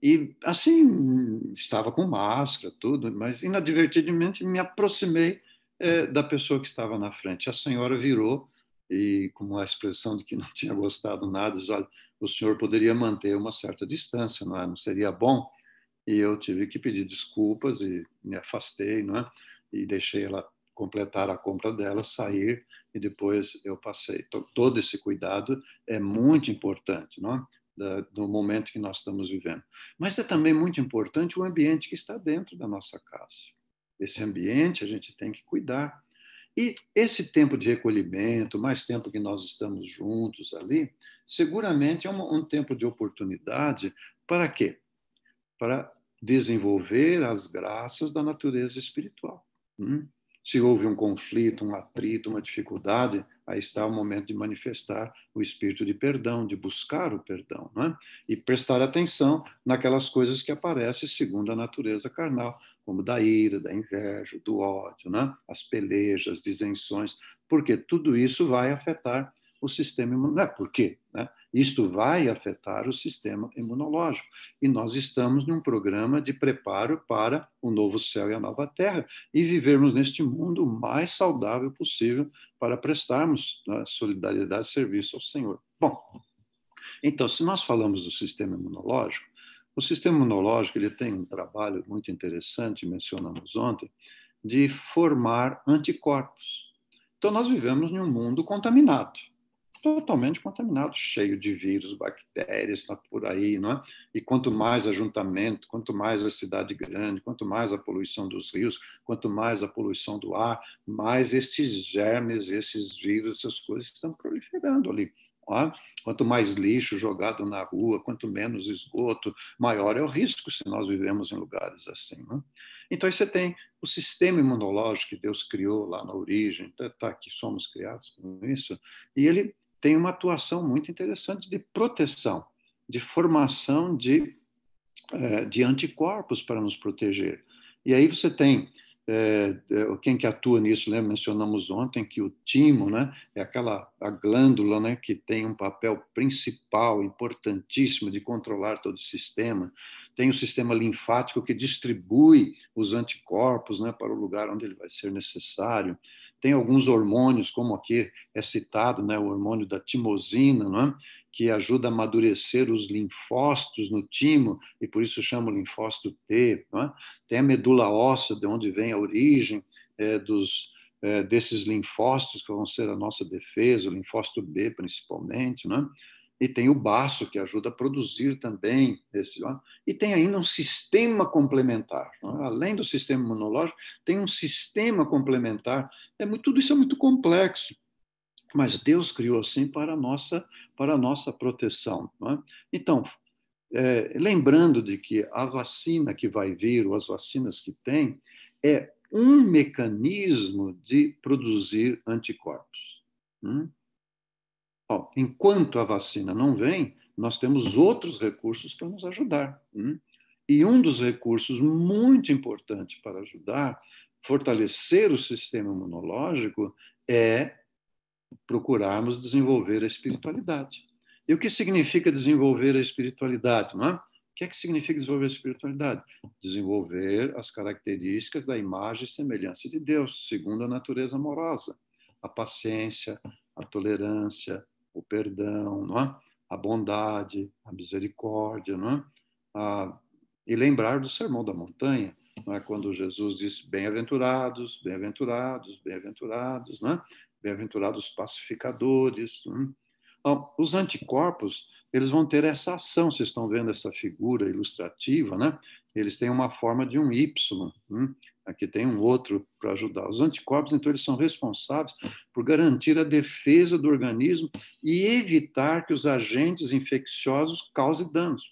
e 0.03 0.37
assim, 0.45 1.53
estava 1.55 1.91
com 1.91 2.07
máscara, 2.07 2.73
tudo, 2.79 3.11
mas 3.11 3.43
inadvertidamente 3.43 4.45
me 4.45 4.59
aproximei 4.59 5.41
é, 5.79 6.07
da 6.07 6.23
pessoa 6.23 6.61
que 6.61 6.67
estava 6.67 6.99
na 6.99 7.13
frente. 7.13 7.49
A 7.49 7.53
senhora 7.53 7.97
virou 7.97 8.49
e, 8.91 9.31
com 9.35 9.45
uma 9.45 9.65
expressão 9.65 10.17
de 10.17 10.25
que 10.25 10.37
não 10.37 10.47
tinha 10.53 10.75
gostado 10.75 11.31
nada, 11.31 11.59
diz, 11.59 11.71
olha, 11.71 11.87
o 12.21 12.29
senhor 12.29 12.57
poderia 12.57 12.95
manter 12.95 13.37
uma 13.37 13.53
certa 13.53 13.87
distância, 13.87 14.47
não, 14.47 14.61
é? 14.61 14.67
não 14.67 14.77
seria 14.77 15.11
bom? 15.11 15.51
E 16.07 16.17
eu 16.19 16.39
tive 16.39 16.67
que 16.67 16.79
pedir 16.79 17.05
desculpas 17.05 17.81
e 17.81 18.07
me 18.23 18.37
afastei, 18.37 19.03
não 19.03 19.19
é? 19.19 19.31
E 19.73 19.85
deixei 19.85 20.25
ela 20.25 20.47
completar 20.77 21.29
a 21.29 21.37
compra 21.37 21.73
dela, 21.73 22.05
sair 22.05 22.65
e 22.95 23.01
depois 23.01 23.61
eu 23.65 23.77
passei. 23.77 24.25
Então, 24.29 24.47
todo 24.55 24.79
esse 24.79 24.97
cuidado 24.99 25.61
é 25.89 25.99
muito 25.99 26.51
importante, 26.51 27.21
não 27.21 27.35
é? 27.35 27.43
no 28.17 28.27
momento 28.27 28.73
que 28.73 28.79
nós 28.79 28.99
estamos 28.99 29.29
vivendo. 29.29 29.63
Mas 29.99 30.19
é 30.19 30.23
também 30.23 30.55
muito 30.55 30.81
importante 30.81 31.39
o 31.39 31.45
ambiente 31.45 31.91
que 31.91 31.95
está 31.95 32.17
dentro 32.17 32.57
da 32.57 32.67
nossa 32.67 32.99
casa. 33.05 33.35
Esse 34.01 34.23
ambiente 34.23 34.83
a 34.83 34.87
gente 34.87 35.15
tem 35.15 35.31
que 35.31 35.45
cuidar. 35.45 36.03
E 36.57 36.75
esse 36.95 37.31
tempo 37.31 37.55
de 37.59 37.69
recolhimento, 37.69 38.59
mais 38.59 38.87
tempo 38.87 39.11
que 39.11 39.19
nós 39.19 39.45
estamos 39.45 39.91
juntos 39.91 40.55
ali, 40.55 40.91
seguramente 41.27 42.07
é 42.07 42.11
um, 42.11 42.37
um 42.37 42.43
tempo 42.43 42.75
de 42.75 42.87
oportunidade 42.87 43.93
para 44.27 44.49
quê? 44.49 44.81
para 45.59 45.93
desenvolver 46.23 47.25
as 47.25 47.47
graças 47.47 48.13
da 48.13 48.23
natureza 48.23 48.79
espiritual. 48.79 49.47
Hum? 49.79 50.09
Se 50.47 50.61
houve 50.61 50.87
um 50.87 50.95
conflito, 50.95 51.65
um 51.65 51.75
atrito, 51.75 52.31
uma 52.31 52.41
dificuldade, 52.41 53.27
aí 53.45 53.59
está 53.59 53.85
o 53.85 53.93
momento 53.93 54.29
de 54.29 54.35
manifestar 54.35 55.13
o 55.35 55.43
espírito 55.43 55.85
de 55.85 55.93
perdão, 55.93 56.47
de 56.47 56.55
buscar 56.55 57.13
o 57.13 57.19
perdão, 57.19 57.69
é? 57.79 57.93
e 58.29 58.37
prestar 58.37 58.81
atenção 58.81 59.45
naquelas 59.65 60.09
coisas 60.09 60.43
que 60.43 60.53
aparecem 60.53 61.09
segundo 61.09 61.51
a 61.51 61.57
natureza 61.57 62.09
carnal, 62.09 62.61
como 62.85 63.03
da 63.03 63.21
ira, 63.21 63.59
da 63.59 63.75
inveja, 63.75 64.41
do 64.45 64.61
ódio, 64.61 65.11
é? 65.17 65.35
as 65.51 65.65
pelejas, 65.65 66.41
disenções, 66.41 67.19
porque 67.49 67.77
tudo 67.77 68.17
isso 68.17 68.47
vai 68.47 68.71
afetar 68.71 69.35
o 69.61 69.69
sistema 69.69 70.15
imunológico. 70.15 70.59
Por 70.59 70.71
quê? 70.71 70.97
Né? 71.13 71.29
Isto 71.57 71.89
vai 71.89 72.29
afetar 72.29 72.87
o 72.87 72.93
sistema 72.93 73.49
imunológico. 73.57 74.29
E 74.61 74.69
nós 74.69 74.95
estamos 74.95 75.47
num 75.47 75.59
programa 75.59 76.21
de 76.21 76.35
preparo 76.35 77.03
para 77.09 77.49
o 77.63 77.71
novo 77.71 77.99
céu 77.99 78.31
e 78.31 78.35
a 78.35 78.39
nova 78.39 78.67
terra 78.67 79.07
e 79.33 79.43
vivermos 79.43 79.95
neste 79.95 80.23
mundo 80.23 80.63
o 80.63 80.67
mais 80.67 81.13
saudável 81.13 81.71
possível 81.73 82.27
para 82.61 82.77
prestarmos 82.77 83.63
né, 83.67 83.83
solidariedade 83.87 84.67
e 84.67 84.71
serviço 84.71 85.17
ao 85.17 85.23
Senhor. 85.23 85.59
Bom, 85.81 85.99
então, 87.03 87.27
se 87.27 87.43
nós 87.43 87.63
falamos 87.63 88.05
do 88.05 88.11
sistema 88.11 88.55
imunológico, 88.55 89.25
o 89.75 89.81
sistema 89.81 90.19
imunológico 90.19 90.77
ele 90.77 90.91
tem 90.91 91.15
um 91.15 91.25
trabalho 91.25 91.83
muito 91.89 92.11
interessante, 92.11 92.85
mencionamos 92.85 93.57
ontem, 93.57 93.91
de 94.45 94.69
formar 94.69 95.63
anticorpos. 95.67 96.67
Então, 97.17 97.31
nós 97.31 97.49
vivemos 97.49 97.91
em 97.91 97.99
um 97.99 98.13
mundo 98.13 98.45
contaminado 98.45 99.19
totalmente 99.87 100.41
contaminado, 100.41 100.97
cheio 100.97 101.39
de 101.39 101.53
vírus, 101.53 101.95
bactérias, 101.95 102.81
está 102.81 102.97
por 102.97 103.25
aí, 103.25 103.57
não 103.57 103.71
é? 103.71 103.83
E 104.13 104.21
quanto 104.21 104.51
mais 104.51 104.85
ajuntamento, 104.85 105.69
quanto 105.69 105.95
mais 105.95 106.27
a 106.27 106.31
cidade 106.31 106.75
grande, 106.75 107.21
quanto 107.21 107.47
mais 107.47 107.73
a 107.73 107.79
poluição 107.79 108.29
dos 108.29 108.53
rios, 108.53 108.81
quanto 109.05 109.31
mais 109.31 109.63
a 109.63 109.69
poluição 109.69 110.19
do 110.19 110.35
ar, 110.35 110.61
mais 110.85 111.33
estes 111.33 111.85
germes, 111.85 112.49
esses 112.49 112.99
vírus, 112.99 113.39
essas 113.39 113.61
coisas 113.61 113.87
estão 113.87 114.13
proliferando 114.13 114.91
ali. 114.91 115.13
É? 115.49 115.71
Quanto 116.03 116.25
mais 116.25 116.55
lixo 116.55 116.99
jogado 116.99 117.47
na 117.47 117.63
rua, 117.63 118.03
quanto 118.03 118.27
menos 118.27 118.69
esgoto, 118.69 119.33
maior 119.57 119.97
é 119.97 120.03
o 120.03 120.07
risco 120.07 120.51
se 120.51 120.67
nós 120.67 120.89
vivemos 120.89 121.31
em 121.31 121.37
lugares 121.37 121.87
assim. 121.87 122.27
É? 122.33 122.41
Então, 122.91 123.07
aí 123.07 123.13
você 123.13 123.25
tem 123.25 123.55
o 123.81 123.87
sistema 123.87 124.41
imunológico 124.41 125.11
que 125.11 125.23
Deus 125.23 125.45
criou 125.45 125.87
lá 125.87 126.05
na 126.05 126.13
origem, 126.13 126.73
tá, 126.77 126.91
tá 126.91 127.15
que 127.15 127.31
somos 127.31 127.69
criados 127.69 128.11
com 128.11 128.45
isso, 128.45 128.77
e 129.17 129.27
ele 129.27 129.55
tem 129.81 129.97
uma 129.97 130.11
atuação 130.11 130.67
muito 130.67 130.91
interessante 130.91 131.49
de 131.49 131.59
proteção, 131.59 132.45
de 132.89 133.01
formação 133.01 133.97
de, 133.97 134.37
é, 135.13 135.45
de 135.45 135.63
anticorpos 135.63 136.43
para 136.43 136.61
nos 136.61 136.77
proteger. 136.77 137.45
E 137.85 137.95
aí 137.95 138.07
você 138.09 138.31
tem 138.31 138.69
é, 139.09 139.57
é, 139.71 139.97
quem 140.03 140.17
que 140.17 140.27
atua 140.27 140.61
nisso, 140.61 140.91
né? 140.91 141.01
mencionamos 141.01 141.71
ontem 141.71 142.05
que 142.05 142.21
o 142.21 142.35
timo 142.45 142.91
né, 142.91 143.15
é 143.35 143.41
aquela 143.41 143.89
a 144.01 144.11
glândula 144.11 144.81
né, 144.81 144.97
que 144.97 145.15
tem 145.15 145.47
um 145.47 145.55
papel 145.55 146.03
principal, 146.13 147.05
importantíssimo 147.05 148.11
de 148.11 148.21
controlar 148.21 148.79
todo 148.79 148.97
o 148.97 149.01
sistema. 149.01 149.71
Tem 150.17 150.29
o 150.29 150.35
sistema 150.35 150.75
linfático 150.75 151.43
que 151.43 151.55
distribui 151.55 152.55
os 152.75 152.95
anticorpos 152.95 153.79
né, 153.79 153.93
para 153.93 154.13
o 154.13 154.19
lugar 154.19 154.51
onde 154.51 154.65
ele 154.65 154.75
vai 154.75 154.91
ser 154.91 155.13
necessário. 155.13 155.97
Tem 156.41 156.53
alguns 156.53 156.89
hormônios, 156.89 157.51
como 157.51 157.75
aqui 157.75 158.11
é 158.35 158.43
citado, 158.43 159.03
né, 159.03 159.19
o 159.19 159.27
hormônio 159.27 159.67
da 159.67 159.81
timosina, 159.81 160.65
é? 160.89 161.17
que 161.33 161.51
ajuda 161.51 161.89
a 161.89 161.91
amadurecer 161.91 162.73
os 162.73 162.91
linfócitos 162.91 163.91
no 163.91 164.03
timo, 164.07 164.59
e 164.81 164.89
por 164.89 165.03
isso 165.03 165.23
chama 165.23 165.51
linfócito 165.51 166.17
T. 166.27 166.67
É? 166.75 166.91
Tem 167.29 167.39
a 167.39 167.43
medula 167.43 167.91
óssea, 167.91 168.37
de 168.37 168.47
onde 168.47 168.71
vem 168.71 168.93
a 168.93 168.99
origem 168.99 169.63
é, 169.99 170.19
dos, 170.19 170.71
é, 171.03 171.23
desses 171.23 171.65
linfócitos, 171.65 172.43
que 172.43 172.53
vão 172.53 172.65
ser 172.65 172.89
a 172.89 172.97
nossa 172.97 173.25
defesa, 173.25 173.91
o 173.91 173.93
linfócito 173.93 174.41
B 174.41 174.71
principalmente. 174.71 175.69
Não 175.69 175.77
é? 175.77 175.87
E 176.41 176.49
tem 176.49 176.69
o 176.69 176.75
baço, 176.75 177.31
que 177.31 177.39
ajuda 177.39 177.71
a 177.71 177.73
produzir 177.73 178.39
também 178.39 179.01
esse. 179.13 179.41
E 179.87 179.95
tem 179.95 180.13
ainda 180.13 180.39
um 180.39 180.45
sistema 180.45 181.27
complementar. 181.27 182.11
Além 182.23 182.77
do 182.77 182.85
sistema 182.85 183.25
imunológico, 183.25 183.79
tem 184.05 184.19
um 184.19 184.27
sistema 184.27 185.07
complementar. 185.07 185.91
É 186.19 186.27
muito, 186.27 186.43
tudo 186.43 186.59
isso 186.59 186.73
é 186.73 186.77
muito 186.77 186.97
complexo 186.97 187.75
mas 188.55 188.79
Deus 188.79 189.13
criou 189.13 189.41
assim 189.41 189.69
para 189.69 189.93
a 189.93 189.97
nossa, 189.97 190.49
para 190.77 190.95
a 190.95 190.99
nossa 190.99 191.31
proteção. 191.31 192.11
É? 192.25 192.39
Então, 192.73 193.03
é, 193.73 194.17
lembrando 194.17 194.83
de 194.83 194.97
que 194.97 195.29
a 195.33 195.45
vacina 195.45 196.15
que 196.15 196.27
vai 196.27 196.55
vir, 196.55 196.87
ou 196.87 196.95
as 196.95 197.07
vacinas 197.07 197.61
que 197.61 197.77
tem, 197.85 198.19
é 198.65 198.93
um 199.13 199.43
mecanismo 199.43 200.73
de 200.83 201.17
produzir 201.21 202.01
anticorpos. 202.07 203.03
Hum? 203.43 203.69
Bom, 204.89 205.11
enquanto 205.17 205.79
a 205.79 205.85
vacina 205.85 206.33
não 206.33 206.55
vem, 206.55 206.97
nós 207.17 207.39
temos 207.39 207.77
outros 207.77 208.21
recursos 208.21 208.75
para 208.75 208.89
nos 208.89 209.05
ajudar. 209.05 209.61
Hum? 209.75 209.99
E 210.49 210.65
um 210.65 210.81
dos 210.81 211.01
recursos 211.01 211.61
muito 211.61 212.31
importante 212.31 213.01
para 213.03 213.21
ajudar, 213.21 213.81
fortalecer 214.23 215.11
o 215.13 215.19
sistema 215.19 215.73
imunológico, 215.73 216.75
é 217.09 217.57
procurarmos 218.47 219.21
desenvolver 219.21 219.83
a 219.83 219.87
espiritualidade. 219.87 220.85
E 221.27 221.35
o 221.35 221.39
que 221.39 221.51
significa 221.51 222.13
desenvolver 222.13 222.77
a 222.77 222.81
espiritualidade? 222.81 223.77
Não 223.77 223.89
é? 223.89 223.93
O 223.95 224.01
que 224.37 224.45
é 224.45 224.47
que 224.47 224.57
significa 224.57 225.01
desenvolver 225.01 225.25
a 225.25 225.29
espiritualidade? 225.29 226.03
Desenvolver 226.41 227.37
as 227.37 227.51
características 227.51 228.47
da 228.47 228.57
imagem 228.57 229.05
e 229.05 229.09
semelhança 229.09 229.69
de 229.69 229.81
Deus, 229.81 230.29
segundo 230.29 230.63
a 230.63 230.69
natureza 230.69 231.17
amorosa. 231.17 231.77
A 232.23 232.29
paciência, 232.29 233.21
a 233.57 233.65
tolerância, 233.65 234.65
perdão, 235.09 235.85
não 235.87 235.99
é? 235.99 236.17
a 236.49 236.57
bondade, 236.57 237.53
a 237.65 237.73
misericórdia. 237.73 238.77
Não 238.77 239.05
é? 239.55 239.93
E 240.47 240.55
lembrar 240.55 241.01
do 241.01 241.09
Sermão 241.09 241.45
da 241.45 241.53
Montanha, 241.53 242.17
não 242.47 242.55
é? 242.55 242.61
quando 242.61 242.93
Jesus 242.93 243.39
disse: 243.39 243.69
Bem-aventurados, 243.69 244.81
bem-aventurados, 244.83 245.81
bem-aventurados. 245.85 246.81
Não 246.81 246.93
é? 246.93 247.03
bem-aventurados 247.43 248.09
pacificadores. 248.11 249.43
Né? 249.47 249.53
Então, 249.63 249.77
os 250.59 250.75
anticorpos, 250.75 251.67
eles 251.93 252.11
vão 252.11 252.27
ter 252.27 252.45
essa 252.45 252.75
ação, 252.75 253.11
vocês 253.11 253.29
estão 253.29 253.49
vendo 253.49 253.71
essa 253.71 253.91
figura 253.93 254.49
ilustrativa, 254.49 255.37
né? 255.37 255.59
Eles 255.95 256.19
têm 256.19 256.29
uma 256.29 256.51
forma 256.51 256.85
de 256.85 256.99
um 256.99 257.11
Y, 257.11 257.73
né? 257.89 258.09
aqui 258.45 258.67
tem 258.67 258.87
um 258.87 259.01
outro 259.01 259.47
para 259.59 259.73
ajudar. 259.73 260.09
Os 260.09 260.21
anticorpos, 260.21 260.73
então, 260.73 260.91
eles 260.91 261.03
são 261.03 261.17
responsáveis 261.17 261.95
por 262.35 262.45
garantir 262.45 262.99
a 262.99 263.05
defesa 263.05 263.79
do 263.79 263.89
organismo 263.89 264.51
e 264.83 265.07
evitar 265.07 265.87
que 265.87 265.95
os 265.95 266.07
agentes 266.07 266.73
infecciosos 266.73 267.71
causem 267.75 268.13
danos. 268.13 268.43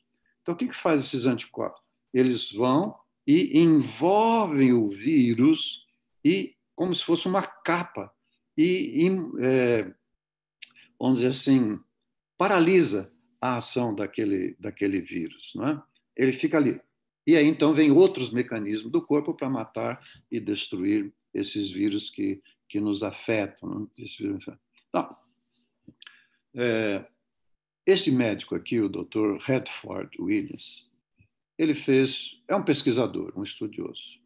Então, 0.41 0.55
o 0.55 0.57
que, 0.57 0.69
que 0.69 0.77
faz 0.77 1.05
esses 1.05 1.27
anticorpos? 1.27 1.81
Eles 2.13 2.51
vão 2.51 2.97
e 3.27 3.59
envolvem 3.59 4.73
o 4.73 4.89
vírus 4.89 5.85
e 6.25 6.55
como 6.75 6.95
se 6.95 7.05
fosse 7.05 7.27
uma 7.27 7.43
capa 7.43 8.11
e, 8.57 9.07
e 9.07 9.45
é, 9.45 9.95
vamos 10.99 11.21
dizer 11.21 11.31
assim, 11.31 11.79
paralisa 12.39 13.13
a 13.41 13.59
ação 13.59 13.95
daquele, 13.95 14.57
daquele 14.59 15.01
vírus. 15.01 15.53
Não 15.55 15.69
é? 15.69 15.83
Ele 16.17 16.33
fica 16.33 16.57
ali. 16.57 16.81
E 17.27 17.37
aí, 17.37 17.47
então, 17.47 17.75
vem 17.75 17.91
outros 17.91 18.31
mecanismos 18.31 18.93
do 18.93 19.01
corpo 19.01 19.35
para 19.35 19.49
matar 19.49 20.03
e 20.31 20.39
destruir 20.39 21.13
esses 21.33 21.71
vírus 21.71 22.11
que, 22.11 22.43
que 22.69 22.81
nos 22.81 23.03
afetam. 23.03 23.69
Não? 23.69 23.91
Então, 24.89 25.17
é, 26.57 27.05
esse 27.87 28.11
médico 28.11 28.55
aqui, 28.55 28.81
o 28.81 28.89
Dr. 28.89 29.39
Redford 29.41 30.21
Williams, 30.21 30.89
ele 31.59 31.75
fez, 31.75 32.41
é 32.49 32.55
um 32.55 32.65
pesquisador, 32.65 33.33
um 33.37 33.43
estudioso. 33.43 34.21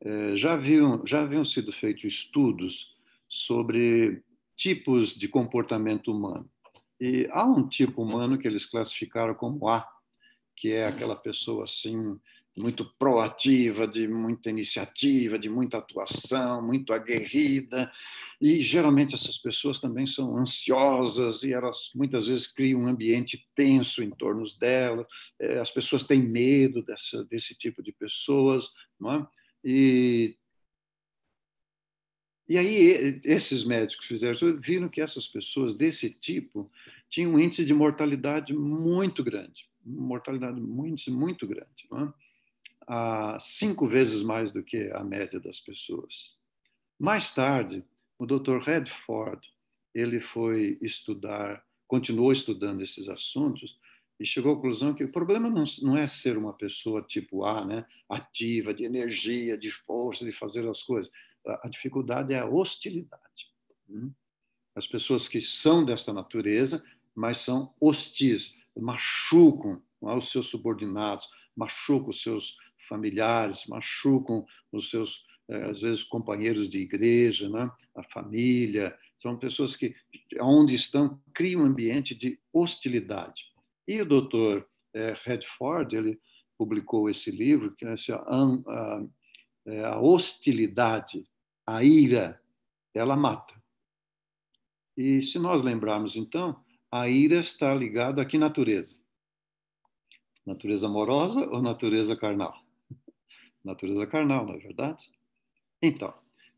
É, 0.00 0.36
já, 0.36 0.54
haviam, 0.54 1.04
já 1.04 1.22
haviam 1.22 1.44
sido 1.44 1.72
feitos 1.72 2.04
estudos 2.04 2.96
sobre 3.28 4.22
tipos 4.58 5.14
de 5.14 5.28
comportamento 5.28 6.12
humano. 6.12 6.50
E 7.00 7.28
há 7.30 7.44
um 7.44 7.66
tipo 7.66 8.02
humano 8.02 8.36
que 8.36 8.48
eles 8.48 8.66
classificaram 8.66 9.34
como 9.34 9.68
A, 9.68 9.86
que 10.56 10.72
é 10.72 10.86
aquela 10.86 11.14
pessoa 11.14 11.64
assim 11.64 12.18
muito 12.56 12.84
proativa, 12.98 13.86
de 13.86 14.08
muita 14.08 14.50
iniciativa, 14.50 15.38
de 15.38 15.48
muita 15.48 15.78
atuação, 15.78 16.60
muito 16.60 16.92
aguerrida. 16.92 17.90
E 18.40 18.60
geralmente 18.62 19.14
essas 19.14 19.38
pessoas 19.38 19.78
também 19.78 20.06
são 20.06 20.36
ansiosas 20.36 21.44
e 21.44 21.52
elas 21.52 21.90
muitas 21.94 22.26
vezes 22.26 22.48
criam 22.48 22.80
um 22.80 22.88
ambiente 22.88 23.46
tenso 23.54 24.02
em 24.02 24.10
torno 24.10 24.44
dela. 24.58 25.06
É, 25.40 25.60
as 25.60 25.70
pessoas 25.70 26.02
têm 26.02 26.20
medo 26.20 26.82
dessa, 26.82 27.24
desse 27.26 27.54
tipo 27.54 27.80
de 27.80 27.92
pessoas, 27.92 28.66
não 28.98 29.12
é? 29.12 29.26
E 29.64 30.36
e 32.48 32.56
aí, 32.56 33.20
esses 33.24 33.64
médicos 33.64 34.06
fizeram, 34.06 34.56
viram 34.56 34.88
que 34.88 35.00
essas 35.00 35.28
pessoas 35.28 35.74
desse 35.74 36.10
tipo 36.10 36.70
tinham 37.10 37.32
um 37.32 37.38
índice 37.38 37.64
de 37.64 37.74
mortalidade 37.74 38.54
muito 38.54 39.22
grande. 39.22 39.68
mortalidade 39.84 40.60
muito, 40.60 41.10
muito 41.10 41.46
grande. 41.46 41.86
É? 41.94 42.12
Ah, 42.86 43.36
cinco 43.38 43.86
vezes 43.86 44.22
mais 44.22 44.50
do 44.50 44.62
que 44.62 44.90
a 44.92 45.04
média 45.04 45.38
das 45.38 45.60
pessoas. 45.60 46.36
Mais 46.98 47.32
tarde, 47.32 47.84
o 48.18 48.26
Dr. 48.26 48.58
Redford 48.58 49.46
ele 49.94 50.20
foi 50.20 50.78
estudar, 50.80 51.62
continuou 51.86 52.32
estudando 52.32 52.82
esses 52.82 53.08
assuntos 53.08 53.78
e 54.18 54.26
chegou 54.26 54.52
à 54.52 54.54
conclusão 54.56 54.94
que 54.94 55.04
o 55.04 55.12
problema 55.12 55.48
não, 55.48 55.64
não 55.82 55.96
é 55.96 56.06
ser 56.06 56.36
uma 56.36 56.52
pessoa 56.52 57.02
tipo 57.02 57.44
A, 57.44 57.64
né, 57.64 57.86
ativa, 58.08 58.74
de 58.74 58.84
energia, 58.84 59.56
de 59.56 59.70
força, 59.70 60.24
de 60.24 60.32
fazer 60.32 60.68
as 60.68 60.82
coisas. 60.82 61.10
A, 61.46 61.68
dificuldade 61.68 62.32
é 62.32 62.38
a 62.38 62.46
hostilidade. 62.46 63.52
Hum? 63.88 64.12
As 64.74 64.86
pessoas 64.86 65.26
que 65.26 65.40
são 65.40 65.84
dessa 65.84 66.12
natureza, 66.12 66.84
mas 67.14 67.38
são 67.38 67.74
hostis, 67.80 68.56
machucam 68.76 69.82
os 70.00 70.30
seus 70.30 70.46
subordinados, 70.46 71.28
machucam 71.56 72.10
os 72.10 72.22
seus 72.22 72.56
familiares, 72.88 73.66
machucam 73.66 74.46
os 74.70 74.88
seus, 74.90 75.24
eh, 75.48 75.70
às 75.70 75.80
vezes, 75.80 76.04
companheiros 76.04 76.68
de 76.68 76.78
igreja, 76.78 77.48
né? 77.48 77.70
a 77.94 78.02
família. 78.04 78.96
São 79.20 79.36
pessoas 79.36 79.74
que, 79.74 79.94
onde 80.40 80.74
estão, 80.74 81.20
criam 81.34 81.62
um 81.62 81.66
ambiente 81.66 82.14
de 82.14 82.38
hostilidade. 82.52 83.42
E 83.86 84.00
o 84.00 84.06
doutor 84.06 84.68
é, 84.94 85.16
Redford, 85.24 85.96
ele 85.96 86.20
publicou 86.56 87.08
esse 87.08 87.30
livro, 87.30 87.74
que 87.74 87.84
é 87.86 87.94
é, 87.94 87.94
a 89.84 90.00
hostilidade, 90.00 91.28
a 91.66 91.82
ira, 91.84 92.40
ela 92.94 93.16
mata. 93.16 93.54
E 94.96 95.20
se 95.22 95.38
nós 95.38 95.62
lembrarmos, 95.62 96.16
então, 96.16 96.64
a 96.90 97.08
ira 97.08 97.36
está 97.36 97.74
ligada 97.74 98.22
a 98.22 98.24
que 98.24 98.38
natureza? 98.38 98.96
Natureza 100.44 100.86
amorosa 100.86 101.40
ou 101.40 101.60
natureza 101.60 102.16
carnal? 102.16 102.58
Natureza 103.62 104.06
carnal, 104.06 104.46
não 104.46 104.54
é 104.54 104.58
verdade? 104.58 105.10
Então, 105.82 106.14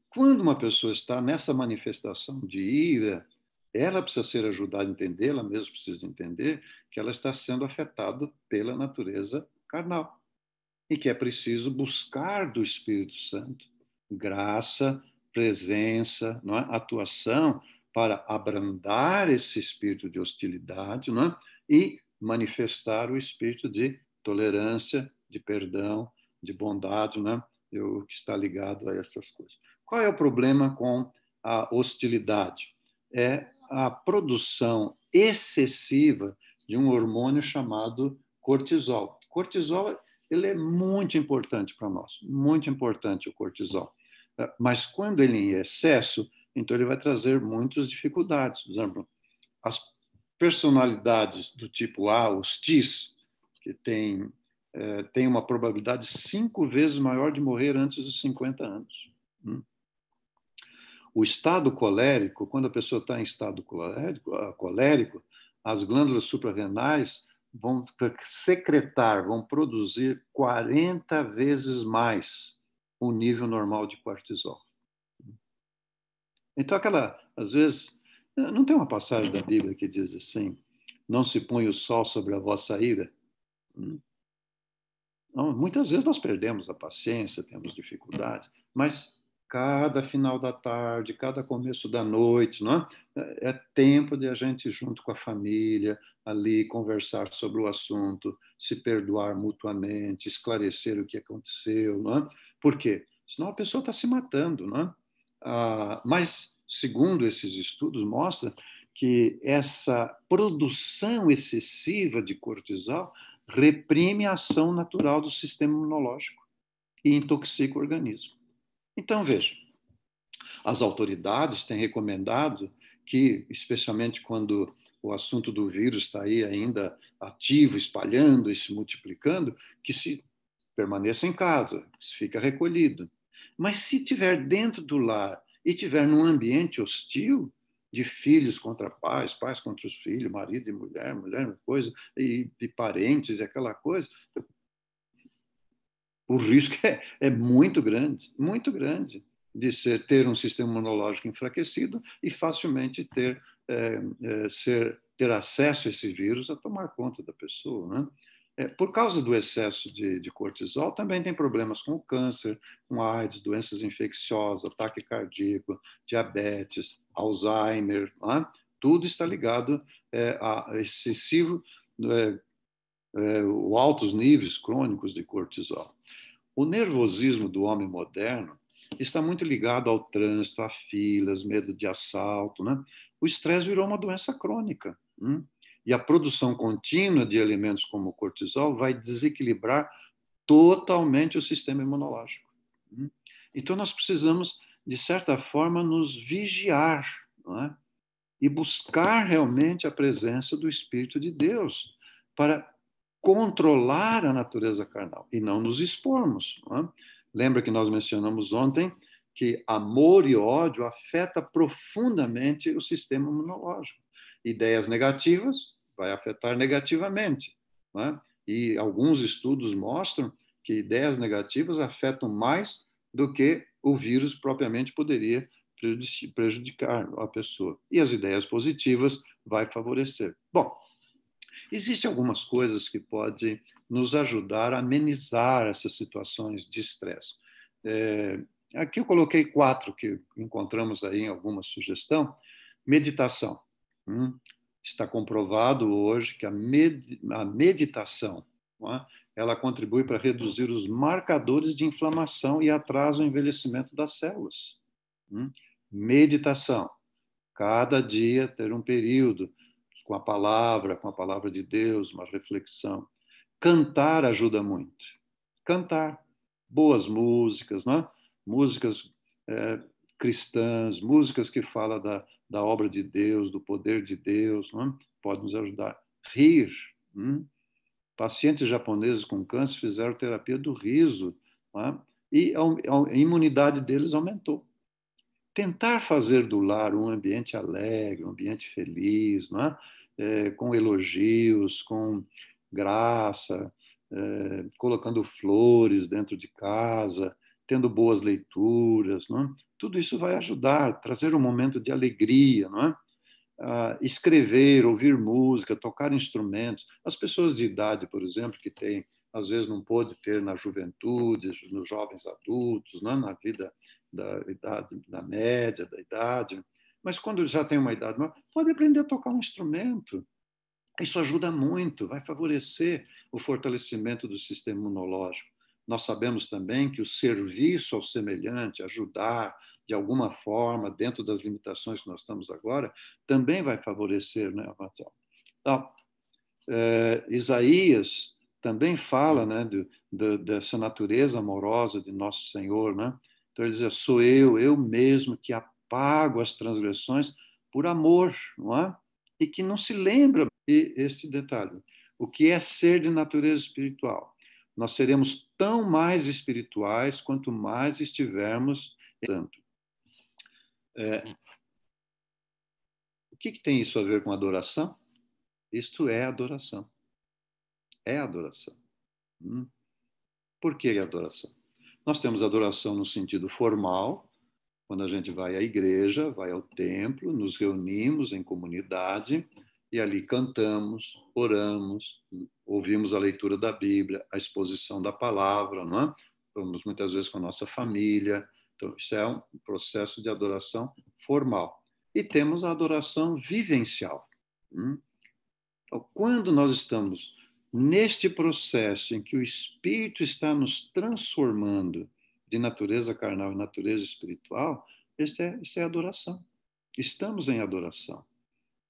quando 0.09 0.41
uma 0.41 0.57
pessoa 0.57 0.93
está 0.93 1.21
nessa 1.21 1.53
manifestação 1.53 2.41
de 2.41 2.61
ira, 2.61 3.27
ela 3.75 4.03
precisa 4.03 4.25
ser 4.25 4.45
ajudada 4.45 4.85
a 4.85 4.91
entender, 4.91 5.29
ela 5.29 5.43
mesma 5.43 5.73
precisa 5.73 6.07
entender 6.07 6.63
que 6.91 7.01
ela 7.01 7.11
está 7.11 7.33
sendo 7.33 7.65
afetada 7.65 8.31
pela 8.49 8.77
natureza 8.77 9.47
carnal 9.69 10.20
e 10.91 10.99
que 10.99 11.09
é 11.09 11.15
preciso 11.15 11.71
buscar 11.71 12.51
do 12.51 12.63
Espírito 12.63 13.15
Santo 13.15 13.71
graça, 14.11 15.01
presença, 15.33 16.43
é? 16.45 16.75
atuação 16.75 17.63
para 17.95 18.25
abrandar 18.29 19.31
esse 19.31 19.59
espírito 19.59 20.11
de 20.11 20.19
hostilidade 20.19 21.11
é? 21.11 21.37
e 21.69 22.01
manifestar 22.21 23.11
o 23.11 23.17
espírito 23.17 23.69
de 23.69 23.99
tolerância, 24.23 25.11
de 25.29 25.39
perdão, 25.39 26.11
de 26.43 26.53
bondade, 26.53 27.21
né? 27.21 27.43
o 27.73 28.05
que 28.05 28.15
está 28.15 28.37
ligado 28.37 28.89
a 28.91 28.97
essas 28.97 29.31
coisas. 29.31 29.55
Qual 29.85 30.01
é 30.01 30.09
o 30.09 30.17
problema 30.17 30.75
com 30.75 31.11
a 31.43 31.73
hostilidade? 31.75 32.75
É 33.15 33.49
a 33.71 33.91
produção 33.91 34.97
excessiva 35.13 36.37
de 36.69 36.77
um 36.77 36.89
hormônio 36.89 37.43
chamado 37.43 38.21
cortisol. 38.41 39.19
Cortisol 39.29 39.97
ele 40.31 40.47
é 40.47 40.55
muito 40.55 41.19
importante 41.19 41.75
para 41.75 41.89
nós, 41.89 42.19
muito 42.23 42.71
importante 42.71 43.29
o 43.29 43.33
cortisol. 43.33 43.93
É, 44.39 44.53
mas 44.59 44.87
quando 44.87 45.21
ele 45.21 45.37
é 45.37 45.41
em 45.41 45.61
excesso, 45.61 46.31
então 46.55 46.77
ele 46.77 46.85
vai 46.85 46.99
trazer 46.99 47.41
muitas 47.41 47.89
dificuldades. 47.89 48.63
Por 48.63 48.71
exemplo, 48.71 49.09
as 49.63 49.81
personalidades 50.39 51.55
do 51.55 51.69
tipo 51.69 52.09
A, 52.09 52.31
os 52.31 52.59
TIS, 52.59 53.15
que 53.61 53.75
tem, 53.75 54.33
é, 54.73 55.03
tem 55.03 55.27
uma 55.27 55.47
probabilidade 55.47 56.07
cinco 56.07 56.67
vezes 56.67 56.99
maior 56.99 57.33
de 57.33 57.41
morrer 57.41 57.77
antes 57.77 58.05
dos 58.05 58.21
50 58.21 58.65
anos. 58.65 59.11
Hum? 59.45 59.63
O 61.13 61.25
estado 61.25 61.73
colérico, 61.73 62.47
quando 62.47 62.67
a 62.67 62.71
pessoa 62.71 63.01
está 63.01 63.19
em 63.19 63.23
estado 63.23 63.63
colérico, 63.63 64.33
ah, 64.35 64.53
colérico 64.53 65.23
as 65.63 65.83
glândulas 65.83 66.25
suprarrenais 66.25 67.27
vão 67.53 67.85
secretar, 68.25 69.27
vão 69.27 69.45
produzir 69.45 70.25
40 70.33 71.23
vezes 71.25 71.83
mais 71.83 72.59
o 72.99 73.11
nível 73.13 73.47
normal 73.47 73.87
de 73.87 73.97
cortisol. 73.99 74.61
Então, 76.57 76.77
aquela, 76.77 77.19
às 77.37 77.53
vezes, 77.53 78.01
não 78.37 78.65
tem 78.65 78.77
uma 78.77 78.87
passagem 78.87 79.33
da 79.33 79.43
Bíblia 79.43 79.75
que 79.75 79.89
diz 79.89 80.15
assim: 80.15 80.59
não 81.09 81.25
se 81.25 81.41
põe 81.41 81.67
o 81.69 81.73
sol 81.73 82.05
sobre 82.05 82.35
a 82.35 82.39
vossa 82.39 82.81
ira. 82.81 83.13
Não, 85.35 85.53
muitas 85.53 85.91
vezes 85.91 86.05
nós 86.05 86.19
perdemos 86.19 86.69
a 86.69 86.75
paciência, 86.75 87.43
temos 87.43 87.75
dificuldades, 87.75 88.51
mas 88.75 89.20
cada 89.51 90.01
final 90.01 90.39
da 90.39 90.53
tarde, 90.53 91.13
cada 91.13 91.43
começo 91.43 91.89
da 91.89 92.05
noite, 92.05 92.63
não 92.63 92.89
é? 93.17 93.51
é 93.51 93.53
tempo 93.75 94.17
de 94.17 94.29
a 94.29 94.35
gente, 94.35 94.71
junto 94.71 95.03
com 95.03 95.11
a 95.11 95.17
família, 95.17 95.99
ali 96.25 96.69
conversar 96.69 97.33
sobre 97.33 97.61
o 97.61 97.67
assunto, 97.67 98.39
se 98.57 98.77
perdoar 98.77 99.35
mutuamente, 99.35 100.29
esclarecer 100.29 101.01
o 101.01 101.05
que 101.05 101.19
aconteceu, 101.19 102.01
não 102.01 102.19
é? 102.19 102.29
Por 102.61 102.79
quê? 102.79 103.05
Senão 103.27 103.49
a 103.49 103.53
pessoa 103.53 103.81
está 103.81 103.93
se 103.93 104.07
matando, 104.07 104.69
não 104.69 104.81
é? 104.81 104.95
Ah, 105.43 106.01
mas, 106.05 106.57
segundo 106.69 107.27
esses 107.27 107.55
estudos, 107.55 108.05
mostra 108.05 108.55
que 108.95 109.41
essa 109.43 110.17
produção 110.29 111.29
excessiva 111.29 112.23
de 112.23 112.37
cortisol 112.37 113.13
reprime 113.49 114.27
a 114.27 114.33
ação 114.33 114.73
natural 114.73 115.21
do 115.21 115.31
sistema 115.31 115.73
imunológico 115.73 116.47
e 117.05 117.17
intoxica 117.17 117.77
o 117.77 117.83
organismo. 117.83 118.40
Então, 118.97 119.25
veja, 119.25 119.55
as 120.65 120.83
autoridades 120.83 121.65
têm 121.65 121.79
recomendado 121.79 122.71
que, 123.07 123.47
especialmente 123.49 124.21
quando 124.21 124.73
o 125.03 125.13
assunto 125.13 125.51
do 125.51 125.69
vírus 125.69 126.05
está 126.05 126.23
aí 126.23 126.45
ainda 126.45 126.97
ativo, 127.19 127.77
espalhando 127.77 128.51
e 128.51 128.57
se 128.57 128.73
multiplicando, 128.73 129.57
que 129.83 129.93
se 129.93 130.25
permaneça 130.77 131.27
em 131.27 131.33
casa, 131.33 131.87
que 131.99 132.05
se 132.05 132.17
fica 132.17 132.39
recolhido. 132.39 133.11
Mas 133.57 133.79
se 133.79 134.05
tiver 134.05 134.47
dentro 134.47 134.83
do 134.83 134.99
lar 134.99 135.43
e 135.65 135.75
tiver 135.75 136.07
num 136.07 136.23
ambiente 136.23 136.81
hostil, 136.81 137.53
de 137.93 138.05
filhos 138.05 138.59
contra 138.59 138.89
pais, 138.89 139.33
pais 139.33 139.61
contra 139.61 139.87
os 139.87 139.95
filhos, 139.97 140.31
marido 140.31 140.69
e 140.69 140.73
mulher, 140.73 141.15
mulher 141.15 141.59
coisa, 141.67 141.93
e 142.17 142.49
de 142.61 142.69
parentes, 142.69 143.41
e 143.41 143.43
aquela 143.43 143.75
coisa, 143.75 144.09
o 146.31 146.37
risco 146.37 146.87
é, 146.87 147.03
é 147.21 147.29
muito 147.29 147.83
grande, 147.83 148.33
muito 148.39 148.71
grande 148.71 149.25
de 149.53 149.73
ser, 149.73 150.07
ter 150.07 150.29
um 150.29 150.35
sistema 150.37 150.71
imunológico 150.71 151.27
enfraquecido 151.27 152.01
e 152.23 152.31
facilmente 152.31 153.05
ter, 153.05 153.43
é, 153.67 154.01
é, 154.23 154.49
ser, 154.49 154.97
ter 155.17 155.29
acesso 155.33 155.89
a 155.89 155.91
esse 155.91 156.13
vírus 156.13 156.49
a 156.49 156.55
tomar 156.55 156.87
conta 156.91 157.21
da 157.21 157.33
pessoa. 157.33 157.89
Né? 157.89 158.09
É, 158.57 158.69
por 158.69 158.93
causa 158.93 159.21
do 159.21 159.35
excesso 159.35 159.93
de, 159.93 160.21
de, 160.21 160.31
cortisol, 160.31 160.93
também 160.93 161.21
tem 161.21 161.35
problemas 161.35 161.83
com 161.83 161.99
câncer, 161.99 162.61
com 162.89 163.03
AIDS, 163.03 163.41
doenças 163.41 163.83
infecciosas, 163.83 164.71
ataque 164.71 165.01
cardíaco, 165.01 165.81
diabetes, 166.07 166.97
Alzheimer, 167.13 168.13
né? 168.23 168.47
tudo 168.79 169.05
está 169.05 169.27
ligado 169.27 169.83
é, 170.13 170.39
a 170.41 170.77
excessivo, 170.77 171.61
é, 172.05 172.39
é, 173.17 173.41
altos 173.77 174.13
níveis 174.13 174.57
crônicos 174.59 175.13
de 175.13 175.23
cortisol. 175.23 175.95
O 176.55 176.65
nervosismo 176.65 177.49
do 177.49 177.63
homem 177.63 177.89
moderno 177.89 178.59
está 178.99 179.21
muito 179.23 179.45
ligado 179.45 179.89
ao 179.89 180.01
trânsito, 180.01 180.63
a 180.63 180.69
filas, 180.69 181.45
medo 181.45 181.73
de 181.73 181.87
assalto. 181.87 182.65
Né? 182.65 182.83
O 183.21 183.27
estresse 183.27 183.69
virou 183.69 183.87
uma 183.87 183.99
doença 183.99 184.37
crônica. 184.37 184.99
Hein? 185.23 185.47
E 185.85 185.93
a 185.93 185.99
produção 185.99 186.55
contínua 186.55 187.25
de 187.25 187.39
elementos 187.39 187.85
como 187.85 188.11
o 188.11 188.13
cortisol 188.13 188.77
vai 188.77 188.93
desequilibrar 188.95 189.91
totalmente 190.47 191.39
o 191.39 191.43
sistema 191.43 191.83
imunológico. 191.83 192.49
Hein? 192.93 193.11
Então, 193.55 193.75
nós 193.75 193.93
precisamos, 193.93 194.59
de 194.87 194.97
certa 194.97 195.39
forma, 195.39 195.83
nos 195.83 196.15
vigiar 196.15 197.09
é? 197.65 197.71
e 198.41 198.49
buscar 198.49 199.25
realmente 199.25 199.87
a 199.87 199.91
presença 199.91 200.57
do 200.57 200.69
Espírito 200.69 201.19
de 201.19 201.31
Deus 201.31 201.97
para 202.37 202.70
controlar 203.21 204.25
a 204.25 204.33
natureza 204.33 204.87
carnal 204.87 205.29
e 205.33 205.41
não 205.41 205.61
nos 205.61 205.81
expormos. 205.81 206.61
Não 206.69 206.79
é? 206.79 206.89
Lembra 207.33 207.63
que 207.63 207.71
nós 207.71 207.89
mencionamos 207.89 208.53
ontem 208.53 208.93
que 209.35 209.63
amor 209.67 210.29
e 210.29 210.35
ódio 210.35 210.85
afeta 210.85 211.41
profundamente 211.41 212.71
o 212.71 212.81
sistema 212.81 213.31
imunológico. 213.31 214.03
Ideias 214.45 214.89
negativas 214.89 215.57
vai 215.97 216.11
afetar 216.11 216.57
negativamente. 216.57 217.57
É? 217.97 218.19
E 218.47 218.77
alguns 218.77 219.21
estudos 219.21 219.75
mostram 219.75 220.33
que 220.65 220.75
ideias 220.75 221.19
negativas 221.19 221.79
afetam 221.79 222.29
mais 222.29 222.85
do 223.13 223.33
que 223.33 223.67
o 223.83 223.97
vírus 223.97 224.35
propriamente 224.35 224.93
poderia 224.93 225.49
prejudicar 226.35 227.09
a 227.19 227.27
pessoa. 227.27 227.79
E 227.91 227.99
as 228.01 228.13
ideias 228.13 228.45
positivas 228.45 229.23
vai 229.47 229.67
favorecer. 229.67 230.37
Bom, 230.53 230.77
Existem 231.71 232.09
algumas 232.09 232.45
coisas 232.45 232.89
que 232.89 232.99
podem 232.99 233.61
nos 233.89 234.15
ajudar 234.15 234.73
a 234.73 234.79
amenizar 234.79 235.67
essas 235.67 235.97
situações 235.97 236.69
de 236.69 236.81
estresse. 236.81 237.35
É, 237.85 238.41
aqui 238.75 239.01
eu 239.01 239.05
coloquei 239.05 239.45
quatro 239.45 239.95
que 239.95 240.21
encontramos 240.37 241.03
aí 241.03 241.21
em 241.21 241.29
alguma 241.29 241.63
sugestão. 241.63 242.35
Meditação. 242.87 243.61
Hum, 244.07 244.39
está 244.83 245.07
comprovado 245.07 245.93
hoje 245.93 246.37
que 246.37 246.47
a, 246.47 246.51
med 246.51 247.21
a 247.31 247.45
meditação 247.45 248.45
é? 248.83 249.05
ela 249.37 249.55
contribui 249.55 250.05
para 250.05 250.19
reduzir 250.19 250.71
os 250.71 250.87
marcadores 250.87 251.75
de 251.75 251.85
inflamação 251.85 252.63
e 252.63 252.71
atrasa 252.71 253.23
o 253.23 253.27
envelhecimento 253.27 253.95
das 253.95 254.19
células. 254.19 254.81
Hum, 255.31 255.51
meditação. 255.91 256.91
Cada 257.55 258.03
dia 258.03 258.49
ter 258.49 258.73
um 258.73 258.81
período 258.81 259.53
com 260.11 260.17
a 260.17 260.21
palavra, 260.21 260.97
com 260.97 261.07
a 261.07 261.13
palavra 261.13 261.49
de 261.49 261.63
Deus, 261.63 262.13
uma 262.13 262.25
reflexão. 262.25 263.07
Cantar 263.61 264.25
ajuda 264.25 264.61
muito. 264.61 265.05
Cantar. 265.65 266.21
Boas 266.69 267.07
músicas, 267.07 267.85
não 267.85 268.01
é? 268.01 268.09
músicas 268.45 269.09
é, 269.49 269.81
cristãs, 270.19 271.01
músicas 271.01 271.49
que 271.49 271.63
falam 271.63 272.01
da, 272.01 272.27
da 272.49 272.61
obra 272.61 272.89
de 272.89 273.05
Deus, 273.05 273.53
do 273.53 273.61
poder 273.61 274.03
de 274.03 274.17
Deus, 274.17 274.73
não 274.73 274.83
é? 274.83 274.93
pode 275.23 275.45
nos 275.45 275.55
ajudar. 275.55 275.97
Rir. 276.35 276.73
Hum? 277.15 277.47
Pacientes 278.17 278.67
japoneses 278.67 279.25
com 279.25 279.45
câncer 279.45 279.79
fizeram 279.79 280.15
terapia 280.15 280.59
do 280.59 280.73
riso 280.73 281.37
é? 281.77 281.95
e 282.33 282.53
a, 282.57 282.61
a 283.13 283.17
imunidade 283.17 283.81
deles 283.81 284.13
aumentou 284.13 284.67
tentar 285.55 286.01
fazer 286.01 286.47
do 286.47 286.61
lar 286.61 286.95
um 286.95 287.09
ambiente 287.09 287.57
alegre, 287.57 288.25
um 288.25 288.31
ambiente 288.31 288.71
feliz, 288.71 289.51
não 289.51 289.63
é? 289.63 289.79
É, 290.21 290.51
com 290.51 290.75
elogios, 290.75 291.81
com 291.83 292.23
graça, 292.71 293.73
é, 294.13 294.67
colocando 294.77 295.25
flores 295.25 296.09
dentro 296.09 296.37
de 296.37 296.47
casa, 296.49 297.35
tendo 297.67 297.89
boas 297.89 298.21
leituras, 298.21 299.29
não 299.29 299.45
é? 299.45 299.49
tudo 299.79 299.99
isso 299.99 300.19
vai 300.19 300.37
ajudar, 300.37 301.01
trazer 301.01 301.35
um 301.35 301.41
momento 301.41 301.81
de 301.81 301.91
alegria, 301.91 302.69
não 302.69 302.89
é? 302.89 302.97
Ah, 303.63 303.99
escrever, 304.01 304.87
ouvir 304.87 305.17
música, 305.19 305.77
tocar 305.77 306.13
instrumentos. 306.13 306.87
As 307.05 307.15
pessoas 307.17 307.55
de 307.55 307.65
idade, 307.65 308.07
por 308.07 308.23
exemplo, 308.23 308.59
que 308.61 308.71
têm, 308.71 309.05
às 309.33 309.49
vezes 309.49 309.69
não 309.69 309.83
pôde 309.83 310.17
ter 310.17 310.41
na 310.41 310.55
juventude, 310.55 311.51
nos 311.71 311.89
jovens 311.89 312.27
adultos, 312.27 313.01
não 313.03 313.11
é? 313.13 313.17
na 313.17 313.33
vida 313.33 313.73
da 314.13 314.41
idade, 314.49 315.01
da 315.07 315.23
média, 315.23 315.87
da 315.87 316.01
idade, 316.01 316.63
mas 317.03 317.19
quando 317.19 317.47
já 317.47 317.65
tem 317.65 317.79
uma 317.79 317.93
idade 317.93 318.19
maior, 318.19 318.35
pode 318.53 318.71
aprender 318.71 319.01
a 319.01 319.05
tocar 319.05 319.31
um 319.31 319.39
instrumento. 319.39 320.27
Isso 321.01 321.19
ajuda 321.19 321.51
muito, 321.51 322.07
vai 322.07 322.21
favorecer 322.21 323.07
o 323.33 323.39
fortalecimento 323.39 324.29
do 324.29 324.39
sistema 324.39 324.81
imunológico. 324.81 325.49
Nós 325.87 326.03
sabemos 326.03 326.49
também 326.49 326.91
que 326.91 327.01
o 327.01 327.07
serviço 327.07 327.97
ao 327.97 328.03
semelhante, 328.03 328.83
ajudar 328.83 329.57
de 329.89 329.95
alguma 329.95 330.31
forma, 330.31 330.91
dentro 330.91 331.25
das 331.25 331.41
limitações 331.41 332.03
que 332.03 332.09
nós 332.09 332.21
estamos 332.21 332.51
agora, 332.51 332.93
também 333.27 333.63
vai 333.63 333.77
favorecer 333.83 334.55
né, 334.55 334.63
a 334.79 334.91
Então, 335.61 335.91
é, 336.69 337.25
Isaías 337.29 338.37
também 338.61 338.97
fala 338.97 339.45
né, 339.45 339.65
de, 339.65 339.89
de, 340.13 340.39
dessa 340.39 340.79
natureza 340.79 341.39
amorosa 341.39 342.01
de 342.01 342.13
Nosso 342.13 342.51
Senhor. 342.51 342.95
Né? 342.95 343.13
Então, 343.51 343.65
ele 343.65 343.75
diz: 343.75 343.95
Sou 343.95 344.23
eu, 344.23 344.59
eu 344.59 344.77
mesmo 344.77 345.37
que 345.37 345.53
pago 345.91 346.41
as 346.41 346.55
transgressões 346.55 347.35
por 347.71 347.87
amor, 347.87 348.35
não 348.57 348.79
é? 348.79 348.97
E 349.39 349.47
que 349.47 349.63
não 349.63 349.77
se 349.77 349.93
lembra 349.93 350.47
este 350.67 351.29
detalhe. 351.29 351.83
O 352.19 352.27
que 352.27 352.49
é 352.49 352.61
ser 352.61 353.01
de 353.01 353.11
natureza 353.11 353.63
espiritual? 353.63 354.35
Nós 354.77 354.93
seremos 354.93 355.51
tão 355.59 355.89
mais 355.89 356.27
espirituais 356.27 357.21
quanto 357.21 357.51
mais 357.51 358.01
estivermos 358.01 358.97
tanto. 359.27 359.61
É, 360.97 361.35
o 363.33 363.37
que, 363.37 363.53
que 363.53 363.63
tem 363.63 363.81
isso 363.81 363.99
a 363.99 364.03
ver 364.03 364.23
com 364.23 364.33
adoração? 364.33 364.99
Isto 365.73 366.09
é 366.09 366.25
adoração. 366.25 366.91
É 368.05 368.19
adoração. 368.19 368.77
Hum. 369.43 369.67
Por 370.61 370.77
que 370.77 370.99
adoração? 370.99 371.51
Nós 372.05 372.21
temos 372.21 372.43
adoração 372.43 372.95
no 372.95 373.07
sentido 373.07 373.49
formal, 373.49 374.30
quando 374.91 375.05
a 375.05 375.09
gente 375.09 375.31
vai 375.31 375.55
à 375.55 375.63
igreja, 375.63 376.33
vai 376.33 376.51
ao 376.51 376.63
templo, 376.63 377.33
nos 377.33 377.57
reunimos 377.57 378.33
em 378.33 378.43
comunidade 378.43 379.49
e 379.93 380.01
ali 380.01 380.27
cantamos, 380.27 381.17
oramos, 381.33 382.21
ouvimos 382.67 383.15
a 383.15 383.19
leitura 383.21 383.57
da 383.57 383.71
Bíblia, 383.71 384.27
a 384.33 384.37
exposição 384.37 385.01
da 385.01 385.13
palavra, 385.13 385.85
não 385.85 386.01
é? 386.01 386.15
Vamos 386.53 386.83
muitas 386.85 387.13
vezes 387.13 387.29
com 387.29 387.39
a 387.39 387.41
nossa 387.41 387.69
família. 387.69 388.45
Então, 388.75 388.93
isso 388.99 389.15
é 389.15 389.25
um 389.25 389.41
processo 389.65 390.21
de 390.21 390.29
adoração 390.29 390.93
formal. 391.25 391.81
E 392.13 392.25
temos 392.25 392.65
a 392.65 392.73
adoração 392.73 393.37
vivencial. 393.37 394.29
Hum? 394.73 394.99
Então, 395.85 396.05
quando 396.13 396.51
nós 396.51 396.73
estamos 396.73 397.33
neste 397.73 398.29
processo 398.29 399.15
em 399.15 399.23
que 399.23 399.37
o 399.37 399.43
Espírito 399.43 400.25
está 400.25 400.53
nos 400.53 400.91
transformando 400.91 402.11
de 402.51 402.59
natureza 402.59 403.15
carnal 403.15 403.53
e 403.53 403.57
natureza 403.57 404.05
espiritual, 404.05 404.85
isso 405.19 405.41
é, 405.43 405.59
isso 405.63 405.79
é 405.79 405.83
adoração. 405.83 406.45
Estamos 406.99 407.49
em 407.49 407.61
adoração. 407.61 408.25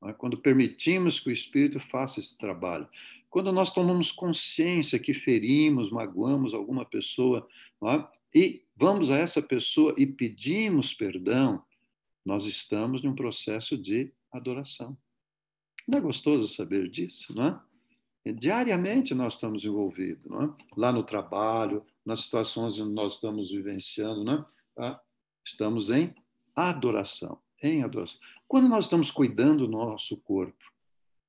É? 0.05 0.13
Quando 0.13 0.39
permitimos 0.39 1.21
que 1.21 1.29
o 1.29 1.33
Espírito 1.33 1.79
faça 1.79 2.21
esse 2.21 2.37
trabalho. 2.39 2.89
Quando 3.29 3.53
nós 3.53 3.73
tomamos 3.73 4.11
consciência 4.11 4.99
que 4.99 5.13
ferimos, 5.13 5.91
magoamos 5.91 6.55
alguma 6.55 6.85
pessoa 6.85 7.47
é? 7.85 8.05
e 8.35 8.65
vamos 8.75 9.11
a 9.11 9.19
essa 9.19 9.43
pessoa 9.43 9.95
e 9.97 10.07
pedimos 10.07 10.95
perdão, 10.95 11.63
nós 12.25 12.45
estamos 12.45 13.05
em 13.05 13.09
um 13.09 13.15
processo 13.15 13.77
de 13.77 14.13
adoração. 14.33 14.97
Não 15.87 15.99
é 15.99 16.01
gostoso 16.01 16.49
saber 16.49 16.89
disso, 16.89 17.35
não 17.35 17.47
é? 17.47 18.33
diariamente 18.33 19.15
nós 19.15 19.35
estamos 19.35 19.65
envolvidos, 19.65 20.27
não 20.27 20.43
é? 20.45 20.55
lá 20.77 20.93
no 20.93 21.03
trabalho, 21.03 21.85
nas 22.05 22.21
situações 22.21 22.81
onde 22.81 22.93
nós 22.93 23.15
estamos 23.15 23.51
vivenciando, 23.51 24.25
né? 24.25 24.45
Tá? 24.75 25.01
estamos 25.45 25.91
em 25.91 26.15
adoração, 26.55 27.39
em 27.63 27.83
adoração. 27.83 28.19
Quando 28.47 28.69
nós 28.69 28.85
estamos 28.85 29.11
cuidando 29.11 29.67
do 29.67 29.73
nosso 29.73 30.17
corpo, 30.19 30.65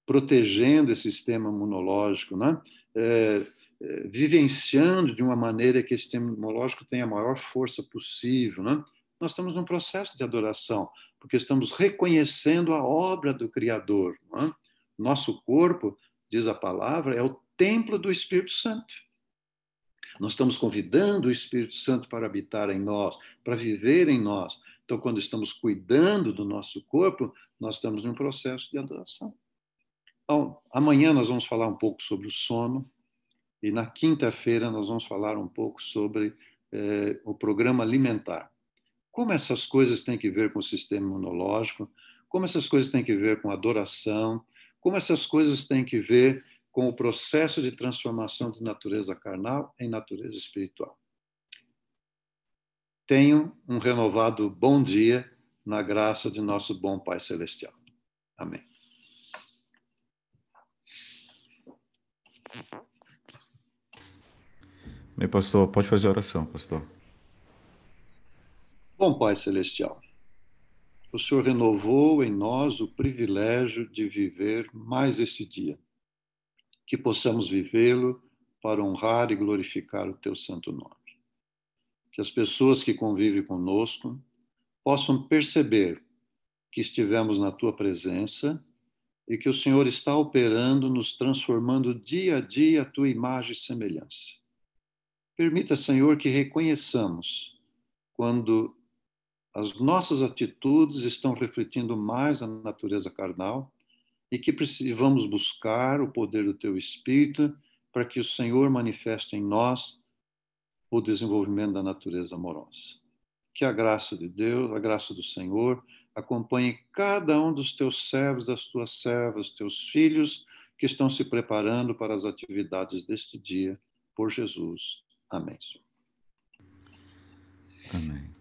protegendo 0.06 0.92
esse 0.92 1.04
sistema 1.04 1.50
imunológico, 1.50 2.36
né? 2.36 2.62
É, 2.94 3.46
é, 3.84 4.08
vivenciando 4.08 5.16
de 5.16 5.24
uma 5.24 5.36
maneira 5.36 5.82
que 5.82 5.94
esse 5.94 6.04
sistema 6.04 6.32
imunológico 6.32 6.86
tenha 6.86 7.06
a 7.06 7.08
maior 7.08 7.40
força 7.40 7.82
possível, 7.82 8.64
né? 8.64 8.84
nós 9.20 9.32
estamos 9.32 9.56
num 9.56 9.64
processo 9.64 10.18
de 10.18 10.24
adoração, 10.24 10.90
porque 11.20 11.38
estamos 11.38 11.72
reconhecendo 11.72 12.74
a 12.74 12.84
obra 12.84 13.34
do 13.34 13.48
Criador. 13.48 14.18
Né? 14.34 14.52
Nosso 14.98 15.42
corpo, 15.44 15.98
diz 16.30 16.48
a 16.48 16.54
palavra, 16.54 17.16
é 17.16 17.22
o 17.22 17.40
templo 17.56 17.98
do 17.98 18.12
Espírito 18.12 18.52
Santo. 18.52 18.94
Nós 20.20 20.34
estamos 20.34 20.58
convidando 20.58 21.28
o 21.28 21.32
Espírito 21.32 21.76
Santo 21.76 22.10
para 22.10 22.26
habitar 22.26 22.70
em 22.70 22.80
nós, 22.80 23.18
para 23.44 23.56
viver 23.56 24.10
em 24.10 24.22
nós. 24.22 24.60
Então, 24.86 24.98
quando 24.98 25.20
estamos 25.20 25.54
cuidando 25.54 26.34
do 26.34 26.44
nosso 26.44 26.84
corpo, 26.84 27.34
nós 27.60 27.76
estamos 27.76 28.04
num 28.04 28.14
processo 28.14 28.70
de 28.72 28.78
adoração. 28.78 29.34
Então, 30.24 30.58
amanhã 30.72 31.14
nós 31.14 31.30
vamos 31.30 31.46
falar 31.46 31.68
um 31.68 31.76
pouco 31.76 32.02
sobre 32.02 32.28
o 32.28 32.32
sono 32.32 32.90
e 33.62 33.72
na 33.72 33.86
quinta-feira 33.86 34.72
nós 34.72 34.88
vamos 34.88 35.06
falar 35.06 35.38
um 35.38 35.48
pouco 35.48 35.82
sobre 35.82 36.36
eh, 36.72 37.20
o 37.24 37.34
programa 37.34 37.84
alimentar. 37.84 38.52
Como 39.12 39.34
essas 39.34 39.68
coisas 39.68 40.02
têm 40.02 40.18
que 40.18 40.30
ver 40.30 40.54
com 40.54 40.60
o 40.60 40.64
sistema 40.64 41.06
imunológico, 41.06 41.92
como 42.30 42.46
essas 42.46 42.68
coisas 42.70 42.90
têm 42.90 43.04
que 43.04 43.16
ver 43.16 43.42
com 43.42 43.52
adoração, 43.52 44.44
como 44.80 44.96
essas 44.96 45.28
coisas 45.28 45.66
têm 45.66 45.84
que 45.84 46.00
ver 46.00 46.44
com 46.72 46.88
o 46.88 46.96
processo 46.96 47.62
de 47.62 47.72
transformação 47.72 48.50
de 48.50 48.64
natureza 48.64 49.16
carnal 49.16 49.76
em 49.78 49.90
natureza 49.90 50.38
espiritual. 50.38 50.98
Tenham 53.06 53.56
um 53.68 53.78
renovado 53.78 54.50
bom 54.50 54.82
dia 54.82 55.30
na 55.66 55.82
graça 55.82 56.32
de 56.32 56.40
nosso 56.42 56.80
bom 56.80 56.98
Pai 56.98 57.20
Celestial. 57.20 57.74
Amém. 58.38 58.66
Bem, 65.18 65.28
pastor, 65.28 65.68
pode 65.68 65.88
fazer 65.88 66.08
a 66.08 66.12
oração, 66.12 66.46
pastor. 66.46 66.82
Bom 68.98 69.18
Pai 69.18 69.36
Celestial, 69.36 70.02
o 71.12 71.20
Senhor 71.20 71.44
renovou 71.44 72.24
em 72.24 72.32
nós 72.32 72.80
o 72.80 72.88
privilégio 72.88 73.88
de 73.90 74.08
viver 74.08 74.70
mais 74.74 75.20
este 75.20 75.46
dia 75.46 75.78
que 76.92 76.98
possamos 76.98 77.48
vivê-lo 77.48 78.22
para 78.62 78.84
honrar 78.84 79.32
e 79.32 79.36
glorificar 79.38 80.10
o 80.10 80.14
teu 80.14 80.36
santo 80.36 80.74
nome. 80.74 81.16
Que 82.12 82.20
as 82.20 82.30
pessoas 82.30 82.84
que 82.84 82.94
convivem 82.94 83.46
conosco 83.46 84.22
possam 84.84 85.26
perceber 85.26 86.04
que 86.70 86.82
estivemos 86.82 87.40
na 87.40 87.50
tua 87.50 87.74
presença 87.74 88.62
e 89.26 89.38
que 89.38 89.48
o 89.48 89.54
Senhor 89.54 89.88
está 89.88 90.18
operando, 90.18 90.90
nos 90.90 91.16
transformando 91.16 91.96
dia 91.96 92.40
a 92.40 92.42
dia 92.42 92.82
a 92.82 92.86
tua 92.86 93.08
imagem 93.08 93.54
e 93.54 93.56
semelhança. 93.56 94.34
Permita, 95.38 95.78
Senhor, 95.78 96.18
que 96.18 96.28
reconheçamos 96.28 97.58
quando 98.12 98.76
as 99.54 99.80
nossas 99.80 100.22
atitudes 100.22 101.06
estão 101.06 101.34
refletindo 101.34 101.96
mais 101.96 102.42
a 102.42 102.48
natureza 102.48 103.10
carnal 103.10 103.72
e 104.32 104.40
que 104.40 104.54
precisamos 104.54 105.26
buscar 105.26 106.00
o 106.02 106.12
poder 106.12 106.46
do 106.46 106.54
teu 106.54 106.78
Espírito 106.78 107.56
para 107.92 108.06
que 108.06 108.20
o 108.20 108.24
Senhor 108.24 108.70
manifeste 108.70 109.36
em 109.36 109.42
nós 109.42 110.00
o 110.90 111.02
desenvolvimento 111.02 111.74
da 111.74 111.84
natureza 111.84 112.36
amorosa. 112.36 113.00
Que 113.54 113.66
a 113.66 113.72
graça 113.72 114.18
de 114.18 114.30
Deus, 114.30 114.72
a 114.72 114.80
graça 114.80 115.14
do 115.14 115.22
Senhor, 115.22 115.84
acompanhe 116.16 116.80
cada 116.94 117.40
um 117.40 117.54
dos 117.54 117.74
teus 117.74 118.10
servos, 118.10 118.46
das 118.46 118.66
tuas 118.66 119.02
servas, 119.02 119.50
teus 119.50 119.90
filhos 119.90 120.46
que 120.78 120.86
estão 120.86 121.10
se 121.10 121.26
preparando 121.26 121.94
para 121.94 122.16
as 122.16 122.26
atividades 122.26 123.06
deste 123.06 123.38
dia, 123.38 123.80
por 124.16 124.32
Jesus. 124.32 125.04
Amém. 125.30 125.60
Amém. 127.94 128.41